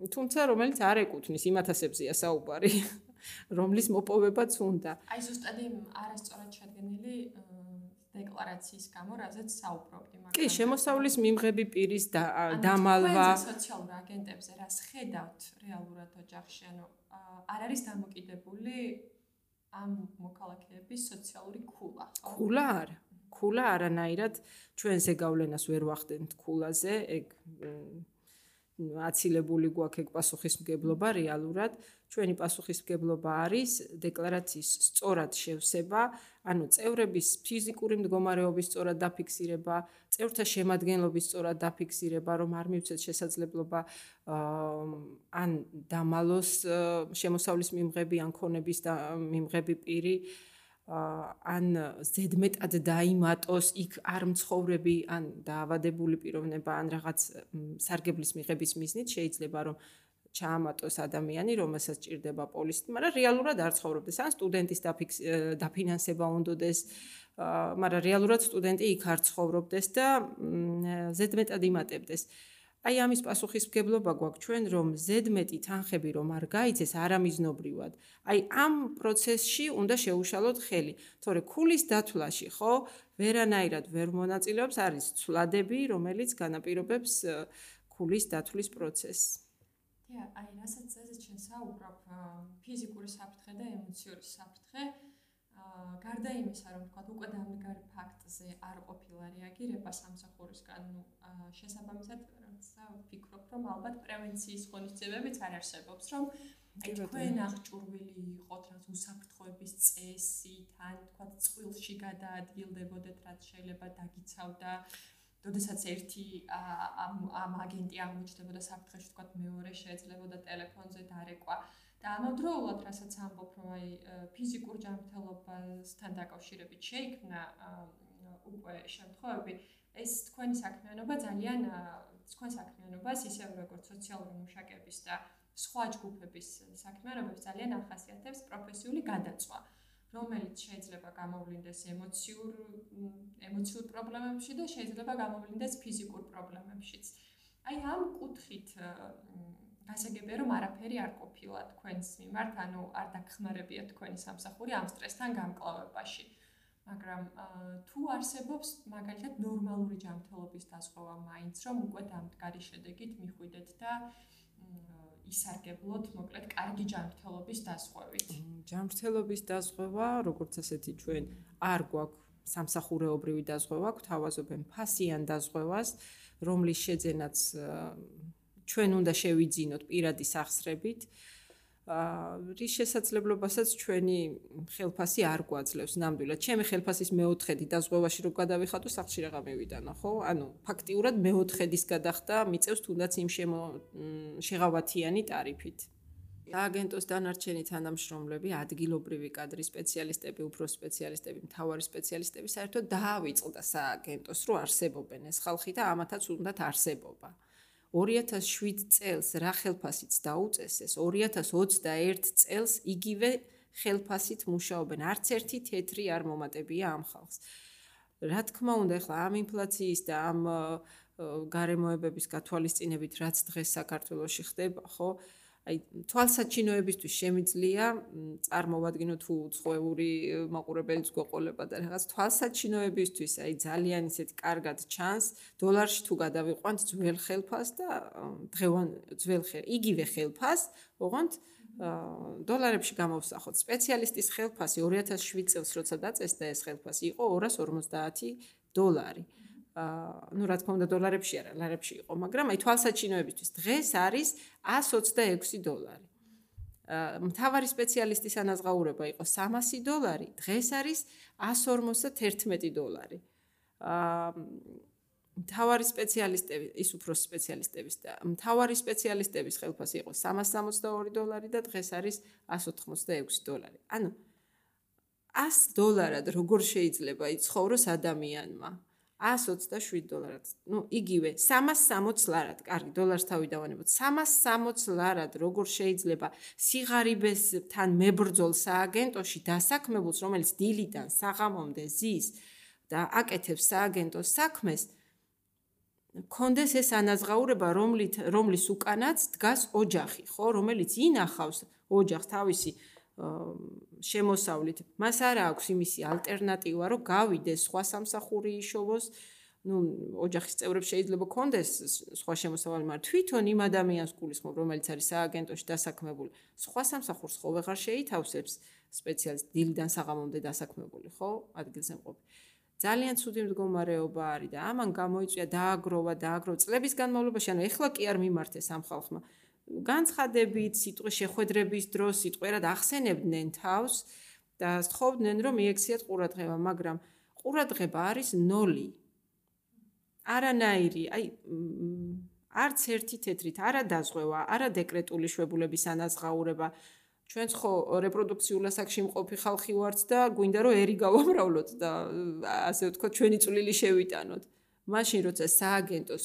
თუმცა 0.00 0.40
რომელიც 0.50 0.78
არ 0.80 1.04
ეკუთვნის 1.06 1.44
იმ 1.50 1.56
ათასებზია 1.62 2.12
საუბარი. 2.16 2.72
რომლის 3.58 3.90
მოპოვებაც 3.92 4.54
უნდა. 4.64 4.92
აი 5.12 5.20
ზუსტად 5.26 5.56
იმ 5.60 5.74
არასწორად 5.92 6.50
შედგენილი 6.56 7.16
დეკლარაციის 8.10 8.86
გამო, 8.94 9.16
რაზეც 9.20 9.50
საუბრობდი, 9.54 10.16
მაგრამ 10.20 10.34
კი, 10.36 10.46
შემოსავლის 10.56 11.16
მიმღები 11.24 11.64
პირის 11.74 12.06
დამალვა 12.14 13.26
სოციალურ 13.42 13.92
აგენტებზე 14.00 14.56
რას 14.58 14.76
ხედავთ 14.90 15.46
რეალურად 15.62 16.16
ოჯახში, 16.22 16.62
ანუ 16.70 16.84
არ 17.54 17.60
არის 17.68 17.80
დამოკიდებული 17.90 18.76
ამ 19.80 19.90
მოქალაქეების 20.26 21.00
სოციალური 21.12 21.60
ქულა, 21.70 22.06
ქულა 22.26 22.66
არა. 22.82 22.96
ქულა 23.30 23.64
არანაირად 23.74 24.34
ჩვენზე 24.80 25.12
გავლენას 25.22 25.64
ვერ 25.70 25.82
ვახდენთ 25.90 26.30
ქულაზე, 26.42 26.94
ეგ 27.16 27.26
აცილებული 28.80 29.68
გვაქვს 29.76 30.00
ეგ 30.02 30.08
პასუხისმგებლობა 30.16 31.08
რეალურად. 31.20 31.72
ჩვენი 32.10 32.34
პასუხისმგებლობა 32.40 33.30
არის 33.46 33.70
დეკლარაციის 34.02 34.70
სწორად 34.86 35.30
შევსება, 35.30 36.00
ანუ 36.50 36.64
წევრების 36.74 37.28
ფიზიკური 37.46 37.94
მდგომარეობის 38.02 38.66
სწორად 38.66 38.98
დაფიქსირება, 38.98 39.76
წევრთა 40.10 40.44
შემადგენლობის 40.54 41.24
სწორად 41.30 41.56
დაფიქსირება, 41.62 42.32
რომ 42.42 42.50
არ 42.58 42.66
მივცეთ 42.74 42.98
შესაძლებლობა 43.06 43.80
ან 45.42 45.50
დამალოს 45.86 46.50
შემოსავლის 47.14 47.70
მიმღები 47.78 48.16
ან 48.26 48.30
ქონების 48.34 48.78
მიმღები 49.30 49.74
პირი 49.86 50.14
ან 50.90 51.66
ზედმეტად 52.02 52.74
დაიმატოს 52.82 53.66
იქ 53.78 53.92
არ 54.02 54.26
მცხოვრები 54.32 54.94
ან 55.06 55.28
დაავადებული 55.46 56.18
პიროვნება 56.24 56.72
ან 56.82 56.86
რაღაც 56.96 57.18
სარგებლის 57.86 58.34
მიღების 58.34 58.72
მიზნით 58.82 59.08
შეიძლება 59.14 59.60
რომ 59.70 59.76
ჩაამატოს 60.34 60.96
ადამიანი 61.06 61.52
რომელსაც 61.62 61.96
ჭირდება 62.06 62.44
პოლისი 62.54 62.94
მაგრამ 62.94 63.12
რეალურად 63.18 63.58
არ 63.66 63.72
ცხოვრობდეს. 63.78 64.16
ან 64.24 64.30
სტუდენტის 64.34 64.80
დაფინანსება 65.62 66.26
უნდადეს 66.38 66.78
მაგრამ 67.82 68.02
რეალურად 68.10 68.40
სტუდენტი 68.46 68.86
იქ 68.94 69.02
არ 69.14 69.20
ცხოვრობდეს 69.30 69.86
და 69.94 70.06
ზედმეტად 71.18 71.62
იმატებდეს 71.70 72.22
აი 72.80 72.96
ამის 73.04 73.20
პასუხისმგებლობა 73.26 74.12
გვაქვს 74.20 74.42
ჩვენ 74.44 74.64
რომ 74.74 74.86
ზედმეტი 75.06 75.58
თანხები 75.66 76.10
რომ 76.16 76.28
არ 76.36 76.44
გაიცეს 76.56 76.92
არამიზნობრივად. 77.04 77.92
აი 78.30 78.38
ამ 78.64 78.74
პროცესში 79.00 79.66
უნდა 79.80 79.96
შეუშალოთ 80.04 80.58
ხელი. 80.66 80.94
თორე 81.20 81.40
ქულის 81.52 81.82
დათვლაში 81.92 82.48
ხო 82.56 82.72
ვერანაირად 83.20 83.84
ვერ 83.92 84.08
მონაწილეობს 84.20 84.76
არის 84.86 85.06
ცვლადები, 85.20 85.80
რომელიც 85.92 86.30
განაპირობებს 86.40 87.12
ქულის 87.92 88.24
დათვლის 88.32 88.68
პროცესს. 88.72 89.28
დიახ, 90.08 90.28
აი 90.40 90.48
რასაც 90.58 90.86
წესით 90.92 91.18
ჩვენ 91.24 91.38
საუბრობ 91.48 91.96
ფიზიკური 92.64 93.08
საფრთხე 93.12 93.52
და 93.60 93.66
ემოციური 93.76 94.24
საფრთხე 94.24 94.82
გარდა 96.04 96.30
იმისა, 96.40 96.68
რომ 96.74 96.82
თქვა 96.88 97.02
უკვე 97.14 97.28
დამდგარი 97.34 97.82
ფაქტზე 97.94 98.48
არ 98.68 98.78
ყოფილა 98.88 99.26
რეაგირება 99.36 99.90
სამსახურისგან, 100.00 100.82
ну, 100.94 101.02
შესაბამისად, 101.58 102.20
რაცა 102.60 102.86
ვფიქრობ, 102.94 103.44
რომ 103.54 103.66
ალბათ 103.74 103.94
პრევენციის 104.06 104.64
ღონისძიებებიც 104.72 105.36
არ 105.46 105.54
არსებობს, 105.58 106.10
რომ 106.14 106.24
აი 106.80 106.92
თქვენ 106.98 107.38
აღჭურვილი 107.44 108.24
იყოთ, 108.32 108.66
რაც 108.72 108.84
უსაფრთხოების 108.94 109.72
წესი, 109.86 110.56
თან 110.76 110.98
თქვა 111.06 111.26
წყვილში 111.46 111.94
გადაადგილდებოდეთ, 112.04 113.24
რაც 113.28 113.48
შეიძლება 113.50 113.86
დაგიცავდა 114.00 114.74
დოდესაც 115.44 115.80
ერთი 115.94 116.24
ამ 116.52 117.16
ამ 117.42 117.52
აგენტი 117.64 118.00
აღმოჩნდებოდა 118.06 118.62
საფრთხეში, 118.68 119.08
თქვა 119.12 119.24
მეორე 119.46 119.72
შეეძლებოდა 119.82 120.42
ტელეფონზე 120.48 121.02
დარეკვა. 121.12 121.56
და 122.00 122.12
ამავდროულად, 122.16 122.78
რასაც 122.88 123.14
ამბობ, 123.24 123.56
რომ 123.60 123.72
აი 123.76 123.88
ფიზიკურ 124.36 124.76
ჯანმრთელობასთან 124.84 126.14
დაკავშირებით 126.20 126.86
შეიქმნა 126.90 127.40
უკვე 128.52 128.76
შემთხვევები, 128.94 129.54
ეს 130.04 130.12
თქვენი 130.28 130.56
საქმიანობა 130.62 131.14
ძალიან 131.26 131.66
თქვენ 132.34 132.50
საქმიანობას 132.56 133.20
ისევ 133.30 133.50
როგორც 133.60 133.90
სოციალური 133.92 134.32
მუშაკების 134.40 134.98
და 135.06 135.14
სხვა 135.64 135.84
ჯგუფების 135.94 136.48
საქმიანობებს 136.82 137.44
ძალიან 137.46 137.72
ახასიათებს 137.80 138.40
პროფესიული 138.50 139.00
გადაწვა, 139.10 139.58
რომელიც 140.16 140.62
შეიძლება 140.66 141.10
გამოვლინდეს 141.20 141.80
ემოციურ 141.94 142.54
ემოციურ 143.48 143.84
პრობლემებში 143.92 144.56
და 144.60 144.64
შეიძლება 144.74 145.12
გამოვლინდეს 145.22 145.74
ფიზიკურ 145.82 146.22
პრობლემებშიც. 146.32 147.12
აი 147.70 147.76
ამ 147.92 148.02
კუთხით 148.18 148.68
გასაგებია 149.90 150.36
რომ 150.40 150.50
არაფერი 150.56 150.96
არ 151.04 151.12
ყოფილა 151.20 151.60
თქვენს 151.74 152.08
მიმართ, 152.22 152.52
ანუ 152.64 152.82
არ 153.00 153.08
დაგხმარებია 153.14 153.82
თქვენი 153.92 154.18
სამსახური 154.26 154.72
ამ 154.80 154.86
სტრესთან 154.94 155.30
გამკლავებაში. 155.40 156.24
მაგრამ 156.90 157.24
თუ 157.90 158.00
არსებობს 158.16 158.68
მაგალითად 158.90 159.38
ნორმალური 159.46 159.96
ჯანმრთელობის 160.04 160.64
დაზღვევა 160.72 161.14
მაინც, 161.30 161.56
რომ 161.66 161.76
უკვე 161.86 162.02
დამდგარი 162.10 162.60
შედეგით 162.66 163.12
მიხვიდეთ 163.22 163.68
და 163.82 163.92
ისარგებლოთ, 165.30 166.04
მოკლედ, 166.18 166.44
კარგი 166.54 166.84
ჯანმრთელობის 166.92 167.60
დაზღვევით. 167.68 168.28
ჯანმრთელობის 168.70 169.42
დაზღვევა, 169.50 170.08
როგორც 170.28 170.52
ასეთი 170.62 170.92
ჩვენ 171.02 171.24
არ 171.72 171.80
გვაქვს 171.94 172.18
სამსახურეობრივი 172.54 173.42
დაზღვევა, 173.50 173.80
გვაქვს 173.86 174.08
თავაზობენ 174.10 174.60
ფასიან 174.74 175.22
დაზღვევას, 175.30 175.88
რომლის 176.48 176.78
შეძენაც 176.86 177.36
ჩვენ 178.70 178.90
უნდა 179.00 179.12
შევიძინოთ 179.22 179.82
პირადი 179.90 180.24
სახსრებით. 180.34 181.00
აა 181.06 181.39
რის 181.90 182.72
შესაძლებლობასაც 182.78 183.68
ჩვენი 183.82 184.18
ხელფასი 184.74 185.22
არ 185.26 185.42
გვაძლევს 185.50 185.94
ნამდვილად. 186.02 186.38
ჩემი 186.38 186.64
ხელფასის 186.70 187.10
მეოთხედი 187.18 187.66
დაზღვევაში 187.72 188.20
რო 188.26 188.30
გადავიხატო, 188.40 188.88
სახში 188.94 189.26
რაღა 189.26 189.40
მივიდანა, 189.46 189.92
ხო? 189.98 190.12
ანუ 190.30 190.46
ფაქტიურად 190.66 191.16
მეოთხედის 191.26 191.84
გადახდა 191.92 192.34
მიწევს 192.52 192.80
თუნდაც 192.86 193.12
იმ 193.22 193.28
შეღავათიანი 194.38 195.22
ტარიფით. 195.30 195.78
აგენტოს 196.50 197.06
დანარჩენი 197.06 197.62
თანამშრომლები, 197.70 198.50
ადგილობრივი 198.58 199.28
კადრის 199.34 199.70
სპეციალისტები, 199.70 200.40
უფრო 200.50 200.66
სპეციალისტები, 200.66 201.38
მთავარი 201.46 201.82
სპეციალისტები 201.86 202.48
საერთოდ 202.50 202.84
დაავიწყდა 202.90 203.62
სააგენტოს, 203.70 204.40
რომ 204.50 204.56
არსებობენ 204.64 205.22
ეს 205.30 205.38
ხალხი 205.46 205.72
და 205.78 205.82
ამათაც 205.94 206.22
უნდათ 206.34 206.58
არსებობა. 206.70 207.30
2007 207.96 208.86
წელს 208.94 209.28
რა 209.42 209.52
ხელფასიც 209.60 210.14
დაუწესეს 210.26 210.94
2021 210.94 212.30
წელს 212.42 212.74
იგივე 212.86 213.30
ხელფასით 213.82 214.46
მუშაობენ 214.46 215.00
არც 215.10 215.26
ერთი 215.38 215.58
თეთრი 215.70 216.04
არ 216.14 216.22
მომატებია 216.30 216.94
ამ 216.94 217.04
ხალხს 217.10 217.42
რა 218.30 218.40
თქმა 218.50 218.74
უნდა 218.84 218.94
ახლა 219.00 219.16
ამ 219.26 219.34
ინფლაციის 219.42 220.00
და 220.06 220.16
ამ 220.30 220.40
გარემოებების 221.52 222.26
გათვალისწინებით 222.32 223.20
რაც 223.20 223.36
დღეს 223.48 223.68
საქართველოში 223.76 224.44
ხდება, 224.50 224.82
ხო? 224.88 225.08
აი 225.68 225.76
თვალსაჩინოებისთვის 226.08 227.14
შემიძლია 227.20 227.86
წარმოვადგინო 228.48 229.16
თუ 229.20 229.34
უცხოური 229.50 230.10
მაყურებელიც 230.56 231.08
გოყოლება 231.12 231.64
და 231.68 231.76
რაღაც. 231.84 232.02
თვალსაჩინოებისთვის 232.12 233.32
აი 233.44 233.52
ძალიან 233.60 234.02
ისეთ 234.08 234.30
კარგად 234.40 234.78
ჩანს 234.88 235.26
დოლარში 235.60 236.00
თუ 236.08 236.14
გადავიყვანთ 236.24 236.78
ძველ 236.90 237.18
ხელფას 237.26 237.68
და 237.76 237.88
დღევან 238.56 238.86
ძველ 239.20 239.42
ხელ 239.44 239.64
იგივე 239.76 240.04
ხელფას 240.14 240.60
ოღონდ 240.96 241.32
დოლარებში 242.48 242.94
გამოვსახოთ. 243.00 243.54
სპეციალისტის 243.64 244.28
ხელფასი 244.36 244.78
2007 244.84 245.48
წელს 245.52 245.70
როცა 245.76 245.96
დაწესდა 246.04 246.44
ეს 246.52 246.60
ხელფასი 246.64 247.04
იყო 247.12 247.24
250 247.36 248.36
დოლარი 248.76 249.24
ну 250.36 250.46
რა 250.50 250.56
თქმა 250.60 250.72
უნდა 250.78 250.86
დოლარებში 250.90 251.34
არა, 251.40 251.52
ლარებში 251.60 251.94
იყო, 252.02 252.12
მაგრამ 252.24 252.52
აი 252.52 252.58
თვალსაჩინოებისთვის 252.64 253.50
დღეს 253.60 253.88
არის 254.06 254.28
126 254.66 255.60
დოლარი. 255.66 256.06
აა 256.90 257.20
მთავარი 257.30 257.66
სპეციალისტის 257.70 258.34
ანაზღაურება 258.42 259.04
იყო 259.14 259.24
300 259.24 259.82
დოლარი, 259.86 260.26
დღეს 260.42 260.68
არის 260.80 260.98
151 261.38 262.70
დოლარი. 262.74 263.18
აა 263.80 264.28
მთავარი 265.40 265.84
სპეციალისტები, 265.86 266.66
ის 266.82 266.90
უფრო 266.98 267.14
სპეციალისტების 267.16 267.96
და 268.04 268.12
მთავარი 268.34 268.74
სპეციალისტების 268.76 269.56
ხელფასი 269.62 269.96
იყო 270.02 270.12
362 270.18 271.14
დოლარი 271.16 271.48
და 271.54 271.60
დღეს 271.64 271.88
არის 271.96 272.16
186 272.50 273.46
დოლარი. 273.46 273.78
ანუ 273.96 274.10
100 275.30 275.74
დოლარად 275.78 276.26
როგორ 276.34 276.60
შეიძლება 276.74 277.24
იცხოვროს 277.38 277.84
ადამიანმა? 277.96 278.70
127 279.20 280.08
დოლარად. 280.08 280.44
ნუ 280.66 280.78
იგივე 280.88 281.30
360 281.36 282.24
ლარად. 282.32 282.58
კარგი, 282.64 282.90
დოლარს 282.96 283.26
თავი 283.28 283.46
დავანებოთ. 283.52 283.88
360 283.92 284.88
ლარად 284.96 285.32
როგორ 285.36 285.66
შეიძლება 285.68 286.28
სიღარიბესთან 286.56 287.90
მებრძოლ 288.00 288.52
სააგენტოში 288.64 289.38
დასაქმებულს, 289.50 290.18
რომელიც 290.24 290.50
დილიდან 290.60 291.08
საღამომდე 291.20 291.84
ზის 291.98 292.26
და 292.88 293.00
აკეთებს 293.20 293.64
სააგენტოს 293.70 294.28
საქმეს, 294.40 294.82
კონდეს 296.32 296.72
ეს 296.80 296.90
ანაზღაურება, 297.00 297.68
რომლით 297.76 298.14
რომლის 298.34 298.64
უკანაც 298.74 299.18
დგას 299.36 299.60
ოჯახი, 299.76 300.22
ხო, 300.32 300.46
რომელიც 300.58 300.90
ინახავს 300.96 301.58
ოჯახს 301.90 302.30
თავისი 302.34 302.70
შემოსავლით. 304.10 304.78
მას 305.02 305.16
არა 305.30 305.42
აქვს 305.52 305.66
იმისი 305.74 306.00
ალტერნატივა, 306.12 306.84
რომ 306.92 307.00
გავიდეს 307.04 307.60
სხვა 307.68 307.82
სამსახური 307.92 308.50
იშოვოს. 308.62 309.06
ну 309.60 309.76
ოჯახის 310.24 310.54
წევრებს 310.56 310.88
შეიძლება 310.88 311.26
კონდეს 311.36 311.70
სხვა 312.16 312.34
შემოსავალი, 312.42 312.84
მაგრამ 312.88 313.04
თვითონ 313.04 313.44
იმ 313.52 313.60
ადამიანს 313.68 314.12
გულისხმობ, 314.16 314.54
რომელიც 314.56 314.86
არის 314.88 315.06
სააგენტოში 315.12 315.64
დასაქმებული, 315.68 316.30
სხვა 316.64 316.82
სამსახურს 316.90 317.36
ხო 317.44 317.48
ვეღარ 317.60 317.78
შეითავსებს 317.84 318.52
სპეციალისტ 318.88 319.46
დილიდან 319.52 319.88
საღამომდე 319.92 320.38
დასაქმებული, 320.48 321.12
ხო? 321.12 321.30
ადგილზე 321.60 321.92
მყოფი. 322.00 322.22
ძალიან 322.80 323.14
ცუდი 323.20 323.40
მდგომარეობა 323.44 324.24
არის 324.34 324.50
და 324.56 324.58
ამან 324.72 324.88
გამოიწვია 324.96 325.46
დააგროვა, 325.52 326.12
დააგროვა 326.24 326.58
წლების 326.64 326.92
განმავლობაში, 326.96 327.48
ანუ 327.52 327.62
ეხლა 327.68 327.88
კი 327.92 328.02
არ 328.08 328.16
მიმართეს 328.24 328.66
ამ 328.72 328.82
ხალხმა. 328.88 329.20
განცხადებით, 329.86 330.74
სიტყვის 330.82 331.14
შეხვედრების 331.20 331.84
დროს 331.94 332.14
სიტყვერად 332.24 332.64
ახსენებდნენ 332.74 333.46
თავს 333.54 333.94
და 334.60 334.70
სწხოვდნენ, 334.86 335.36
რომ 335.46 335.54
მიექციათ 335.60 336.02
ყურადღება, 336.08 336.56
მაგრამ 336.58 336.96
ყურადღება 337.40 338.00
არის 338.10 338.28
0. 338.34 338.92
არანაირი, 340.36 341.04
აი 341.16 341.24
არც 342.50 342.80
ერთი 342.94 343.16
თეთრით 343.24 343.56
არა 343.62 343.82
დაზღვევა, 343.86 344.40
არა 344.54 344.68
დეკრეტული 344.74 345.28
შვებულების 345.30 345.84
ანაზღაურება. 345.94 346.68
ჩვენც 347.30 347.52
ხო 347.54 347.72
რეპროდუქციულ 348.04 348.64
ასაკში 348.70 349.00
მყოფი 349.06 349.36
ხალხი 349.38 349.72
ვართ 349.78 350.00
და 350.10 350.20
გვინდა 350.34 350.60
რომ 350.66 350.74
ერი 350.82 350.94
გავამრავლოთ 350.98 351.68
და 351.78 351.90
ასე 352.70 352.90
ვთქვათ, 352.90 353.12
ჩვენი 353.14 353.38
წვლილი 353.44 353.74
შევიტანოთ. 353.80 354.42
მაშინ 354.88 355.20
როცა 355.28 355.46
სააგენტოს 355.50 356.24